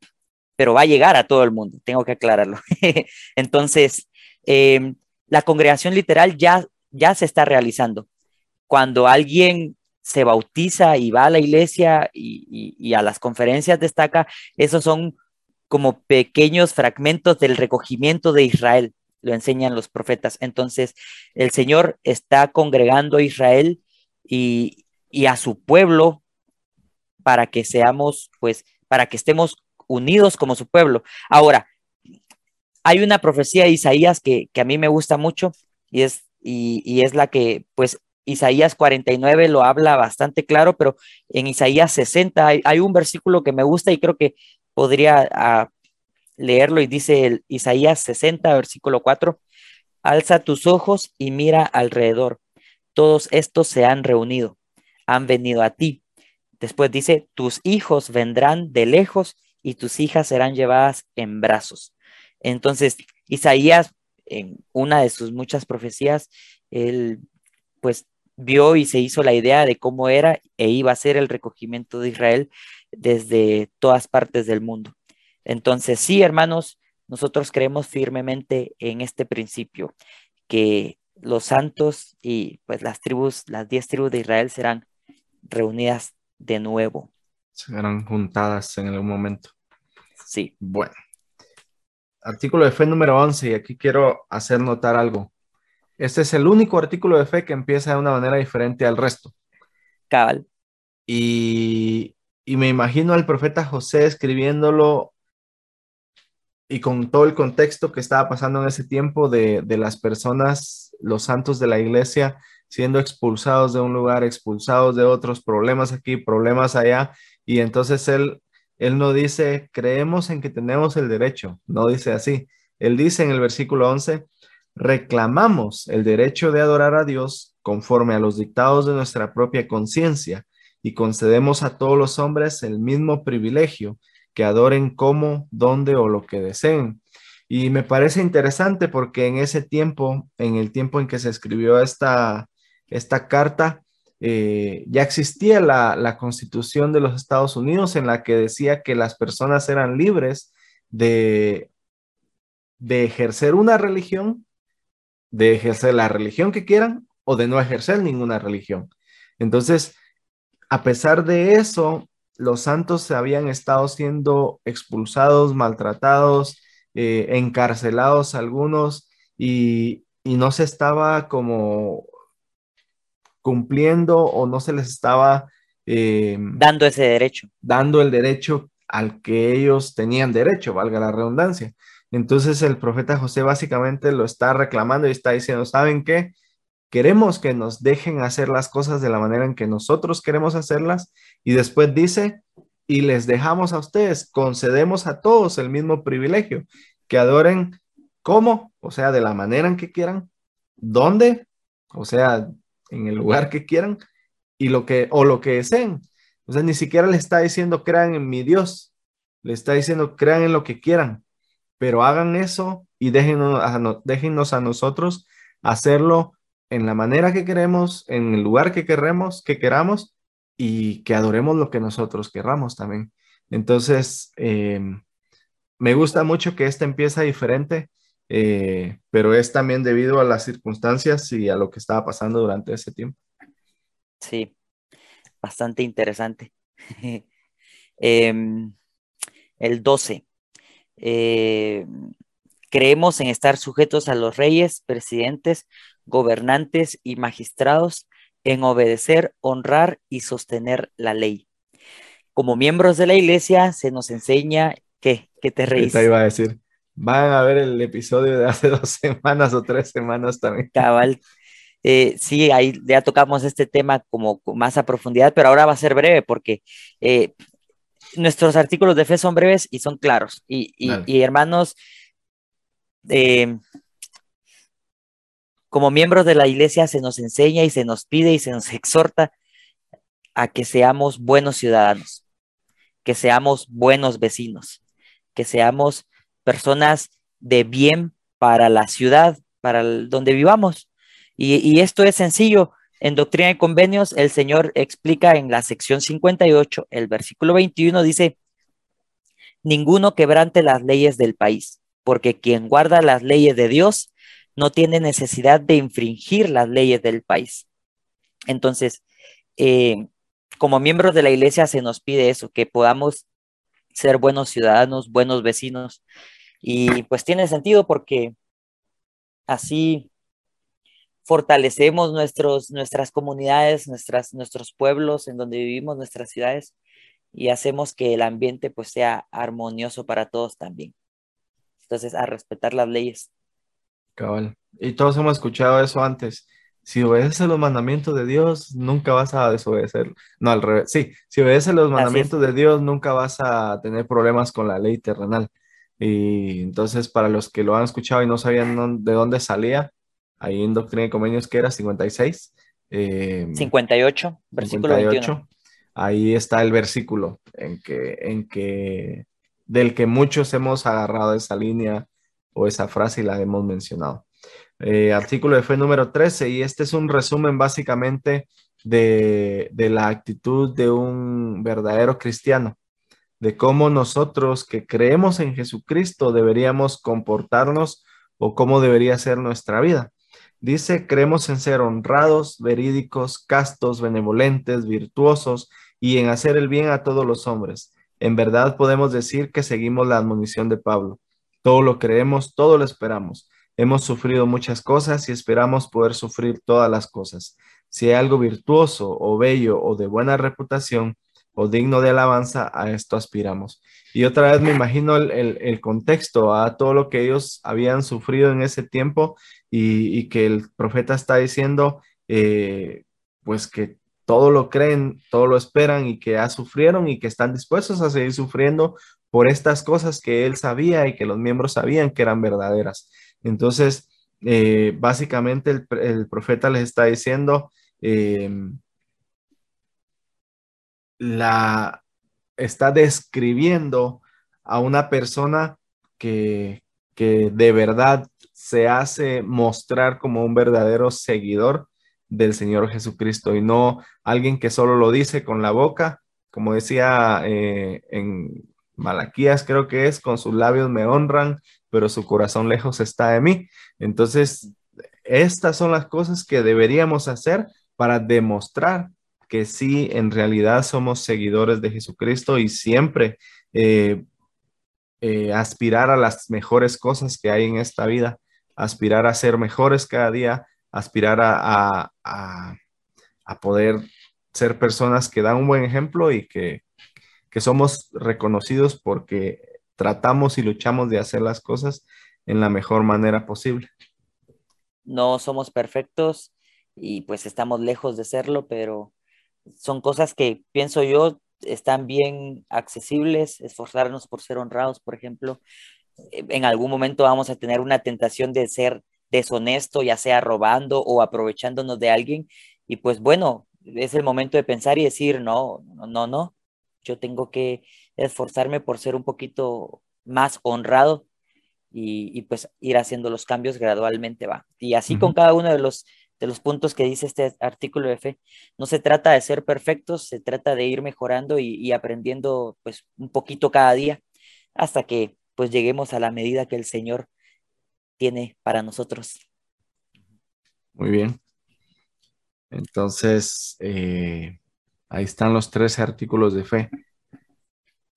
[0.57, 2.59] pero va a llegar a todo el mundo, tengo que aclararlo.
[3.35, 4.09] Entonces,
[4.45, 4.95] em,
[5.27, 8.07] la congregación literal ya, ya se está realizando.
[8.65, 14.83] Cuando alguien se bautiza y va a la iglesia y, a las conferencias destaca, esos
[14.83, 15.15] son
[15.67, 20.37] como pequeños fragmentos del recogimiento de Israel, lo enseñan los profetas.
[20.39, 20.95] Entonces,
[21.35, 23.81] el Señor está congregando a Israel
[24.23, 26.23] y, y a su pueblo
[27.21, 31.03] para que seamos, pues, para que estemos unidos como su pueblo.
[31.29, 31.67] Ahora,
[32.83, 35.51] hay una profecía de Isaías que, a mí me gusta mucho
[35.89, 40.97] y es, y, es la que, pues, Isaías 49 lo habla bastante claro, pero
[41.29, 44.35] en Isaías 60 hay, un versículo que me gusta y creo que
[44.73, 45.69] podría ah,
[46.35, 49.39] leerlo y dice el Isaías 60, versículo 4,
[50.03, 52.39] alza tus ojos y mira alrededor,
[52.93, 54.57] todos estos se han reunido
[55.07, 56.03] han venido a ti.
[56.59, 61.93] Después dice, tus hijos vendrán de lejos y tus hijas serán llevadas en brazos.
[62.39, 63.93] Entonces, Isaías,
[64.25, 66.29] en una de sus muchas profecías,
[66.71, 67.19] él
[67.81, 68.05] pues
[68.35, 71.99] vio y se hizo la idea de cómo era e iba a ser el recogimiento
[71.99, 72.49] de Israel
[72.91, 74.95] desde todas partes del mundo.
[75.43, 79.95] Entonces, sí, hermanos, nosotros creemos firmemente en este principio,
[80.47, 84.85] que los santos y pues las tribus, las diez tribus de Israel serán
[85.41, 87.11] reunidas de nuevo.
[87.53, 89.49] Serán juntadas en algún momento.
[90.25, 90.55] Sí.
[90.59, 90.93] Bueno.
[92.21, 95.31] Artículo de fe número 11 y aquí quiero hacer notar algo.
[95.97, 99.33] Este es el único artículo de fe que empieza de una manera diferente al resto.
[100.07, 100.45] Cabal.
[101.05, 102.15] Y,
[102.45, 105.13] y me imagino al profeta José escribiéndolo
[106.69, 110.95] y con todo el contexto que estaba pasando en ese tiempo de, de las personas,
[110.99, 112.37] los santos de la iglesia,
[112.67, 117.11] siendo expulsados de un lugar, expulsados de otros, problemas aquí, problemas allá,
[117.45, 118.41] y entonces él,
[118.77, 122.47] él no dice, creemos en que tenemos el derecho, no dice así.
[122.79, 124.25] Él dice en el versículo 11,
[124.75, 130.45] reclamamos el derecho de adorar a Dios conforme a los dictados de nuestra propia conciencia
[130.83, 133.97] y concedemos a todos los hombres el mismo privilegio,
[134.33, 137.01] que adoren como, dónde o lo que deseen.
[137.49, 141.79] Y me parece interesante porque en ese tiempo, en el tiempo en que se escribió
[141.81, 142.47] esta,
[142.87, 143.81] esta carta,
[144.19, 149.15] eh, ya existía la, constitución de los Estados Unidos en la que decía que las
[149.15, 150.53] personas eran libres
[150.89, 151.69] de,
[152.79, 154.45] de ejercer una religión,
[155.31, 158.89] de ejercer la religión que quieran o de no ejercer ninguna religión.
[159.39, 159.95] Entonces,
[160.69, 166.61] a pesar de eso, los santos habían estado siendo expulsados, maltratados,
[166.93, 172.05] eh, encarcelados algunos y, y no se estaba como
[173.47, 175.49] cumpliendo o no se les estaba
[175.85, 177.47] eh, dando ese derecho.
[177.61, 181.71] Dando el derecho al que ellos tenían derecho, valga la redundancia.
[182.11, 186.33] Entonces el profeta José básicamente lo está reclamando y está diciendo, ¿saben qué?
[186.89, 191.13] Queremos que nos dejen hacer las cosas de la manera en que nosotros queremos hacerlas
[191.45, 192.41] y después dice,
[192.85, 196.65] y les dejamos a ustedes, concedemos a todos el mismo privilegio,
[197.07, 197.79] que adoren
[198.23, 200.29] cómo, o sea, de la manera en que quieran,
[200.75, 201.47] dónde,
[201.93, 202.49] o sea,
[202.89, 203.97] en el lugar que quieran
[204.57, 206.01] y lo que, o lo que deseen.
[206.45, 208.93] O sea, ni siquiera le está diciendo crean en mi Dios,
[209.43, 211.23] le está diciendo crean en lo que quieran,
[211.77, 215.27] pero hagan eso y déjenos a, déjenos a nosotros
[215.61, 216.33] hacerlo
[216.69, 220.15] en la manera que queremos, en el lugar que queremos, que queramos
[220.57, 223.11] y que adoremos lo que nosotros querramos también.
[223.49, 225.01] Entonces, em,
[225.79, 227.89] me gusta mucho que esta empieza diferente
[228.29, 232.73] eh, pero es también debido a las circunstancias y a lo que estaba pasando durante
[232.73, 233.17] ese tiempo.
[234.19, 234.55] Sí,
[235.41, 236.53] bastante interesante.
[237.99, 238.75] Em,
[239.57, 240.27] el 12.
[240.97, 241.87] Eh,
[242.69, 245.67] creemos en estar sujetos a los reyes, presidentes,
[246.05, 248.07] gobernantes y magistrados,
[248.43, 251.47] en obedecer, honrar y sostener la ley.
[252.35, 255.93] Como miembros de la iglesia se nos enseña que, que te reís.
[255.93, 256.59] Te iba a decir
[256.97, 260.69] van a ver el episodio de hace dos semanas o tres semanas también.
[260.73, 261.21] Cabal.
[261.83, 265.77] Eh, sí, ahí ya tocamos este tema como más a profundidad, pero ahora va a
[265.77, 266.63] ser breve porque
[266.99, 267.33] eh,
[268.15, 270.43] nuestros artículos de fe son breves y son claros.
[270.47, 271.75] Y, hermanos,
[273.09, 273.57] eh,
[275.69, 278.73] como miembros de la iglesia se nos enseña y se nos pide y se nos
[278.73, 279.31] exhorta
[280.33, 282.25] a que seamos buenos ciudadanos,
[283.03, 284.83] que seamos buenos vecinos,
[285.33, 286.07] que seamos
[286.47, 287.09] personas
[287.41, 290.89] de bien para la ciudad, para donde vivamos.
[291.35, 292.71] Y, esto es sencillo.
[293.01, 298.37] En Doctrina y Convenios, el Señor explica en la sección 58, el versículo 21 dice,
[299.61, 304.13] ninguno quebrante las leyes del país, porque quien guarda las leyes de Dios
[304.55, 307.67] no tiene necesidad de infringir las leyes del país.
[308.45, 309.03] Entonces,
[309.57, 310.07] eh,
[310.57, 313.25] como miembros de la iglesia se nos pide eso, que podamos
[313.93, 316.01] ser buenos ciudadanos, buenos vecinos,
[316.59, 318.35] y pues tiene sentido porque
[319.45, 320.11] así
[321.23, 326.73] fortalecemos nuestros, nuestras comunidades, nuestras, nuestros pueblos en donde vivimos, nuestras ciudades,
[327.33, 330.93] y hacemos que el ambiente pues sea armonioso para todos también.
[331.81, 333.31] Entonces, a respetar las leyes.
[334.15, 334.55] Cabal.
[334.79, 336.47] Y todos hemos escuchado eso antes.
[336.81, 340.13] Si obedeces los mandamientos de Dios, nunca vas a desobedecer.
[340.39, 340.91] No, al revés.
[340.91, 344.97] Sí, si obedeces los mandamientos de Dios, nunca vas a tener problemas con la ley
[344.97, 345.49] terrenal.
[345.99, 349.91] Y entonces, para los que lo han escuchado y no sabían de dónde salía,
[350.39, 352.53] ahí en Doctrina y Convenios que era 56.
[352.89, 355.47] 58, em, versículo 58,
[355.93, 359.25] Ahí está el versículo en que, en que,
[359.65, 362.05] del que muchos hemos agarrado esa línea
[362.53, 364.25] o esa frase y la hemos mencionado.
[364.79, 368.47] Eh, artículo de fe número 13, y este es un resumen básicamente
[368.83, 372.77] de, de la actitud de un verdadero cristiano
[373.39, 378.03] de cómo nosotros que creemos en Jesucristo deberíamos comportarnos
[378.37, 380.11] o cómo debería ser nuestra vida.
[380.59, 385.69] Dice, creemos en ser honrados, verídicos, castos, benevolentes, virtuosos
[385.99, 387.93] y en hacer el bien a todos los hombres.
[388.19, 391.19] En verdad podemos decir que seguimos la admonición de Pablo.
[391.61, 393.49] Todo lo creemos, todo lo esperamos.
[393.75, 397.55] Hemos sufrido muchas cosas y esperamos poder sufrir todas las cosas.
[397.89, 401.15] Si hay algo virtuoso o bello o de buena reputación,
[401.59, 403.81] o digno de alabanza, a esto aspiramos.
[404.13, 408.61] Y otra vez me imagino el, contexto, a todo lo que ellos habían sufrido en
[408.61, 409.35] ese tiempo
[409.71, 413.05] y, que el profeta está diciendo, eh,
[413.43, 417.53] pues que todo lo creen, todo lo esperan y que ya sufrieron y que están
[417.55, 418.95] dispuestos a seguir sufriendo
[419.31, 423.09] por estas cosas que él sabía y que los miembros sabían que eran verdaderas.
[423.43, 424.09] Entonces,
[424.41, 428.77] eh, básicamente el, profeta les está diciendo, em,
[431.17, 432.03] la
[432.55, 434.21] está describiendo
[434.63, 435.77] a una persona
[436.17, 436.83] que,
[437.15, 441.87] que de verdad se hace mostrar como un verdadero seguidor
[442.27, 447.41] del Señor Jesucristo y no alguien que solo lo dice con la boca, como decía
[447.45, 452.99] eh, en Malaquías, creo que es, con sus labios me honran, pero su corazón lejos
[452.99, 453.69] está de mí.
[453.99, 454.73] Entonces,
[455.23, 459.09] estas son las cosas que deberíamos hacer para demostrar
[459.47, 463.37] que sí, en realidad somos seguidores de Jesucristo y siempre
[463.73, 464.25] eh,
[465.21, 468.37] eh, aspirar a las mejores cosas que hay en esta vida,
[468.75, 472.11] aspirar a ser mejores cada día, aspirar a,
[473.61, 473.99] poder
[474.53, 476.81] ser personas que dan un buen ejemplo y que,
[477.49, 479.61] que somos reconocidos porque
[479.95, 482.05] tratamos y luchamos de hacer las cosas
[482.45, 483.89] en la mejor manera posible.
[485.03, 486.53] No somos perfectos
[486.95, 489.13] y pues estamos lejos de serlo, pero
[489.75, 495.61] son cosas que pienso yo están bien accesibles, esforzarnos por ser honrados, por ejemplo.
[496.31, 501.21] En algún momento vamos a tener una tentación de ser deshonesto, ya sea robando o
[501.21, 502.47] aprovechándonos de alguien.
[502.87, 506.55] Y pues bueno, es el momento de pensar y decir, no, no, no,
[507.03, 507.83] yo tengo que
[508.15, 511.25] esforzarme por ser un poquito más honrado
[511.91, 514.67] y, pues ir haciendo los cambios gradualmente va.
[514.77, 516.05] Y así con cada uno de los,
[516.39, 518.39] de los puntos que dice este artículo de fe,
[518.77, 523.05] no se trata de ser perfectos, se trata de ir mejorando y, y aprendiendo pues
[523.17, 524.21] un poquito cada día
[524.75, 527.27] hasta que pues lleguemos a la medida que el Señor
[528.17, 529.39] tiene para nosotros.
[530.93, 531.39] Muy bien.
[532.69, 534.59] Entonces, eh,
[535.09, 536.89] ahí están los tres artículos de fe.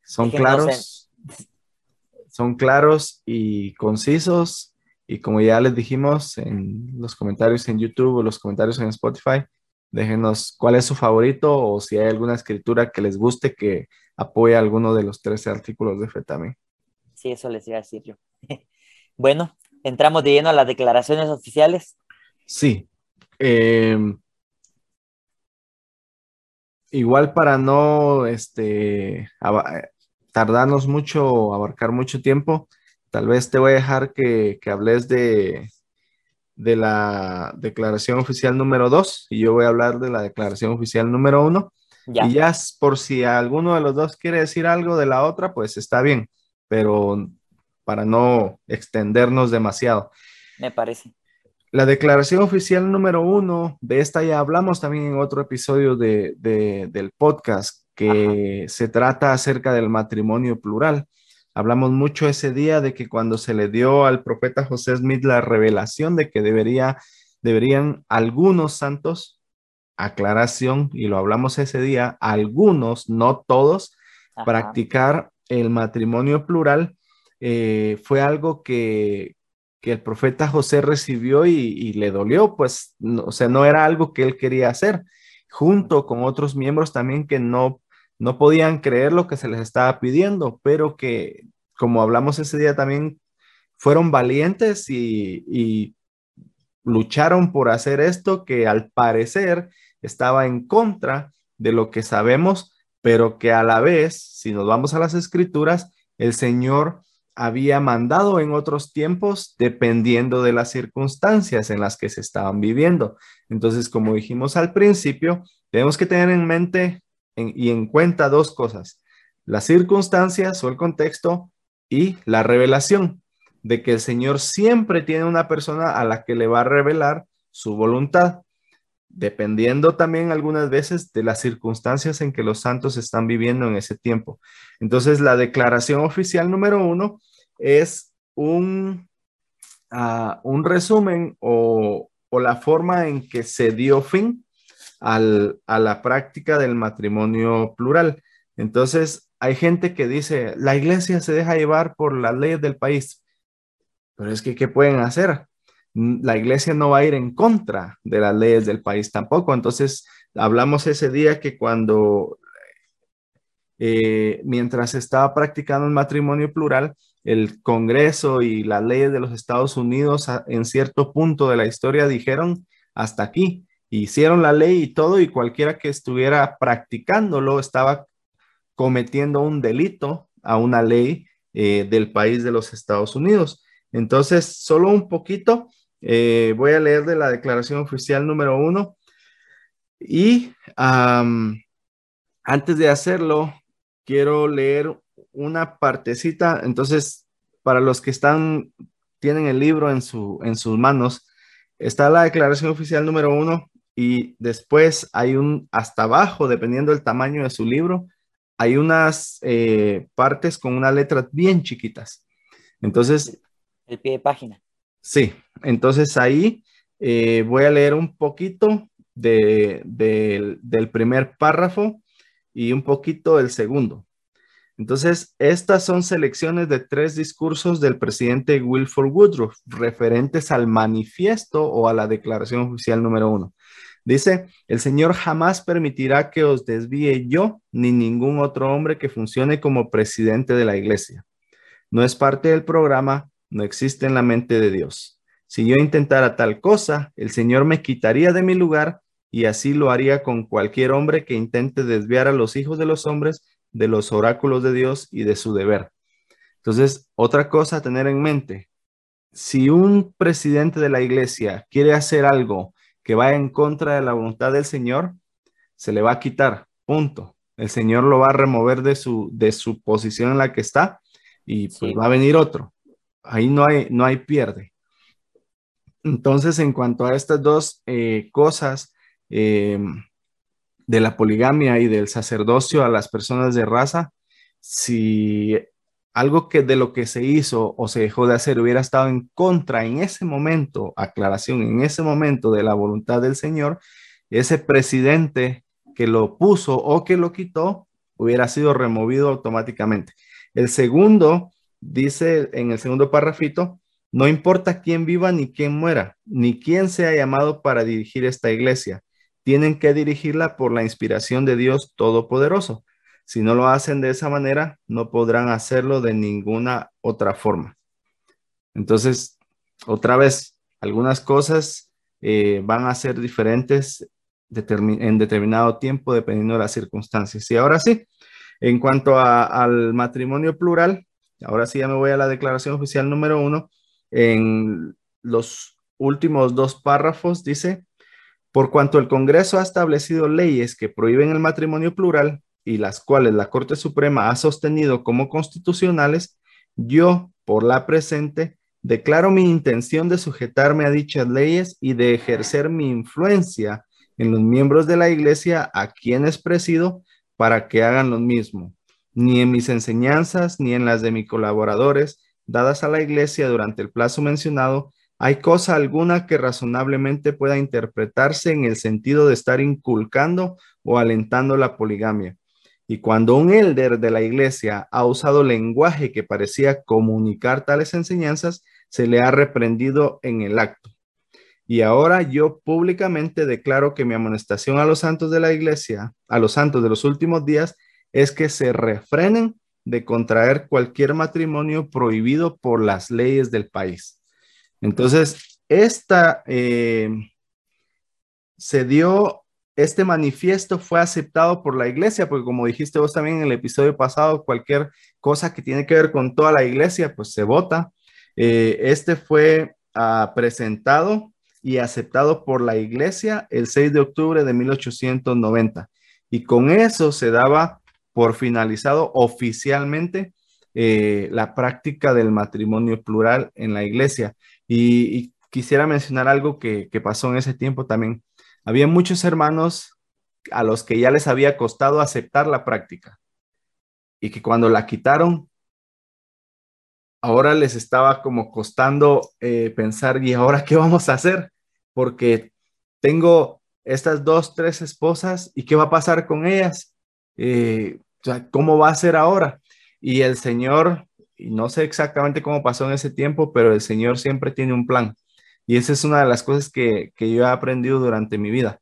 [0.03, 1.11] Son claros,
[2.29, 4.70] son claros y concisos.
[5.13, 9.43] Y como ya les dijimos en los comentarios en YouTube o los comentarios en Spotify,
[9.91, 14.55] déjenos cuál es su favorito o si hay alguna escritura que les guste que apoye
[14.55, 16.57] alguno de los tres artículos de fe también.
[17.15, 18.15] Sí, eso les iba a decir yo.
[19.17, 21.97] bueno, entramos de lleno a las declaraciones oficiales.
[22.47, 22.89] Sí.
[23.41, 24.17] Em,
[26.93, 29.29] igual para no este,
[30.31, 32.69] tardarnos mucho, abarcar mucho tiempo,
[33.11, 35.69] tal vez te voy a dejar que, hables de,
[36.57, 41.11] de la declaración oficial número 2 y yo voy a hablar de la declaración oficial
[41.11, 41.73] número 1.
[42.07, 45.77] Y ya por si alguno de los dos quiere decir algo de la otra, pues
[45.77, 46.29] está bien,
[46.67, 47.29] pero
[47.85, 50.11] para no extendernos demasiado.
[50.59, 51.15] Me parece.
[51.73, 57.13] La declaración oficial número uno, de esta ya hablamos también en otro episodio de, del
[57.17, 61.07] podcast, que se trata acerca del matrimonio plural.
[61.55, 65.41] Hablamos mucho ese día de que cuando se le dio al profeta José Smith la
[65.41, 66.99] revelación de que debería,
[67.43, 69.41] deberían algunos santos,
[69.97, 73.97] aclaración, y lo hablamos ese día, algunos, no todos,
[74.45, 76.97] practicar el matrimonio plural,
[77.41, 79.37] eh, fue algo que,
[79.83, 84.37] el profeta José recibió y, le dolió, pues, o sea, no era algo que él
[84.37, 85.03] quería hacer,
[85.51, 87.81] junto con otros miembros también que no,
[88.21, 91.47] no podían creer lo que se les estaba pidiendo, pero que,
[91.77, 93.19] como hablamos ese día también,
[93.79, 95.97] fueron valientes y,
[96.83, 99.69] lucharon por hacer esto que al parecer
[100.01, 104.95] estaba en contra de lo que sabemos, pero que a la vez, si nos vamos
[104.95, 107.03] a las escrituras, el Señor
[107.35, 113.17] había mandado en otros tiempos dependiendo de las circunstancias en las que se estaban viviendo.
[113.51, 117.03] Entonces, como dijimos al principio, tenemos que tener en mente
[117.55, 119.01] y en cuenta dos cosas,
[119.45, 121.51] las circunstancias o el contexto
[121.89, 123.23] y la revelación
[123.63, 127.27] de que el Señor siempre tiene una persona a la que le va a revelar
[127.51, 128.43] su voluntad,
[129.09, 133.99] dependiendo también algunas veces de las circunstancias en que los santos están viviendo en ese
[133.99, 134.41] tiempo.
[134.79, 137.21] Entonces, la declaración oficial número uno
[137.59, 139.09] es un,
[139.91, 144.45] ah, un resumen o, la forma en que se dio fin
[145.01, 148.23] a la práctica del matrimonio plural.
[148.57, 153.25] Entonces, hay gente que dice, la iglesia se deja llevar por las leyes del país,
[154.17, 155.47] pero es que, ¿qué pueden hacer?
[155.95, 159.55] La iglesia no va a ir en contra de las leyes del país tampoco.
[159.55, 162.39] Entonces, hablamos ese día que cuando
[163.79, 166.95] eh, mientras estaba practicando el matrimonio plural,
[167.25, 172.07] el Congreso y las leyes de los Estados Unidos en cierto punto de la historia
[172.07, 178.07] dijeron hasta aquí, hicieron la ley y todo y cualquiera que estuviera practicándolo estaba
[178.75, 183.63] cometiendo un delito a una ley eh, del país de los Estados Unidos.
[183.93, 185.69] Entonces, solo un poquito,
[186.01, 188.97] eh, voy a leer de la declaración oficial número uno
[189.99, 190.55] y
[192.43, 193.53] antes de hacerlo,
[194.05, 194.99] quiero leer
[195.33, 196.61] una partecita.
[196.65, 197.27] Entonces,
[197.63, 198.73] para los que están,
[199.19, 201.29] tienen el libro en, su, en sus manos,
[201.79, 207.43] está la declaración oficial número uno y después hay un hasta abajo, dependiendo del tamaño
[207.43, 208.07] de su libro,
[208.57, 212.27] hay unas eh, partes con unas letras bien chiquitas.
[212.81, 213.41] Entonces...
[213.87, 214.63] El pie de página.
[215.01, 215.33] Sí,
[215.63, 216.63] entonces ahí
[216.99, 219.83] eh, voy a leer un poquito del
[220.93, 222.01] primer párrafo
[222.53, 224.07] y un poquito del segundo.
[224.77, 231.87] Entonces, estas son selecciones de tres discursos del presidente Wilford Woodruff referentes al manifiesto o
[231.87, 233.53] a la declaración oficial número uno.
[234.11, 239.61] Dice, el Señor jamás permitirá que os desvíe yo ni ningún otro hombre que funcione
[239.61, 241.25] como presidente de la iglesia.
[241.93, 245.21] No es parte del programa, no existe en la mente de Dios.
[245.47, 249.01] Si yo intentara tal cosa, el Señor me quitaría de mi lugar
[249.31, 253.07] y así lo haría con cualquier hombre que intente desviar a los hijos de los
[253.07, 255.93] hombres de los oráculos de Dios y de su deber.
[256.57, 258.71] Entonces, otra cosa a tener en mente,
[259.33, 264.13] si un presidente de la iglesia quiere hacer algo que vaya en contra de la
[264.13, 265.15] voluntad del Señor,
[265.77, 267.37] se le va a quitar, punto.
[267.57, 271.01] El Señor lo va a remover de su, de su posición en la que está
[271.45, 272.73] y pues va a venir otro.
[273.23, 274.73] Ahí no hay, no hay pierde.
[276.03, 278.95] Entonces, en cuanto a estas dos eh, cosas
[279.29, 279.79] eh,
[280.87, 284.13] de la poligamia y del sacerdocio a las personas de raza,
[284.61, 285.59] si
[286.13, 289.31] algo que de lo que se hizo o se dejó de hacer hubiera estado en
[289.35, 293.79] contra en ese momento, aclaración, en ese momento de la voluntad del Señor,
[294.31, 300.13] ese presidente que lo puso o que lo quitó hubiera sido removido automáticamente.
[300.55, 301.51] El segundo
[301.81, 303.81] dice en el segundo párrafito,
[304.13, 309.03] no importa quién viva ni quién muera, ni quién sea llamado para dirigir esta iglesia,
[309.45, 312.85] tienen que dirigirla por la inspiración de Dios Todopoderoso
[313.31, 317.77] si no lo hacen de esa manera, no podrán hacerlo de ninguna otra forma.
[318.75, 319.39] Entonces,
[319.87, 324.05] otra vez, algunas cosas eh, van a ser diferentes
[324.53, 327.49] en determinado tiempo dependiendo de las circunstancias.
[327.53, 328.05] Y ahora sí,
[328.61, 331.07] en cuanto al matrimonio plural,
[331.45, 333.71] ahora sí ya me voy a la declaración oficial número uno.
[334.11, 337.85] En los últimos dos párrafos dice,
[338.51, 343.35] por cuanto el Congreso ha establecido leyes que prohíben el matrimonio plural, y las cuales
[343.35, 346.39] la Corte Suprema ha sostenido como constitucionales,
[346.77, 352.69] yo, por la presente, declaro mi intención de sujetarme a dichas leyes y de ejercer
[352.69, 353.85] mi influencia
[354.19, 357.03] en los miembros de la Iglesia a quienes presido
[357.37, 358.75] para que hagan lo mismo.
[359.13, 363.83] Ni en mis enseñanzas ni en las de mis colaboradores dadas a la Iglesia durante
[363.83, 369.61] el plazo mencionado hay cosa alguna que razonablemente pueda interpretarse en el sentido de estar
[369.61, 372.37] inculcando o alentando la poligamia
[372.91, 378.65] y cuando un elder de la iglesia ha usado lenguaje que parecía comunicar tales enseñanzas,
[378.89, 380.91] se le ha reprendido en el acto.
[381.69, 386.41] Y ahora yo públicamente declaro que mi amonestación a los santos de la iglesia, a
[386.41, 387.77] los santos de los últimos días,
[388.13, 394.21] es que se refrenen de contraer cualquier matrimonio prohibido por las leyes del país.
[394.81, 397.09] Entonces, esta eh,
[398.59, 399.43] se dio
[399.83, 403.97] este manifiesto fue aceptado por la iglesia, porque como dijiste vos también en el episodio
[403.97, 407.91] pasado, cualquier cosa que tiene que ver con toda la iglesia, pues se vota.
[408.37, 414.53] Eh, este fue ah, presentado y aceptado por la iglesia el 6 de octubre de
[414.53, 415.89] 1890.
[416.31, 417.81] Y con eso se daba
[418.13, 420.33] por finalizado oficialmente
[420.75, 424.35] eh, la práctica del matrimonio plural en la iglesia.
[424.67, 428.23] Y, quisiera mencionar algo que, que pasó en ese tiempo también
[428.65, 429.99] había muchos hermanos
[430.51, 433.21] a los que ya les había costado aceptar la práctica
[434.21, 435.49] y que cuando la quitaron,
[437.23, 441.51] ahora les estaba como costando eh, pensar, ¿y ahora qué vamos a hacer?
[441.93, 442.53] Porque
[443.01, 446.95] tengo estas dos, tres esposas y qué va a pasar con ellas.
[447.37, 447.99] Eh,
[448.51, 449.61] ¿Cómo va a ser ahora?
[450.01, 451.07] Y el Señor,
[451.39, 455.15] no sé exactamente cómo pasó en ese tiempo, pero el Señor siempre tiene un plan.
[455.71, 458.81] Y esa es una de las cosas que, yo he aprendido durante mi vida.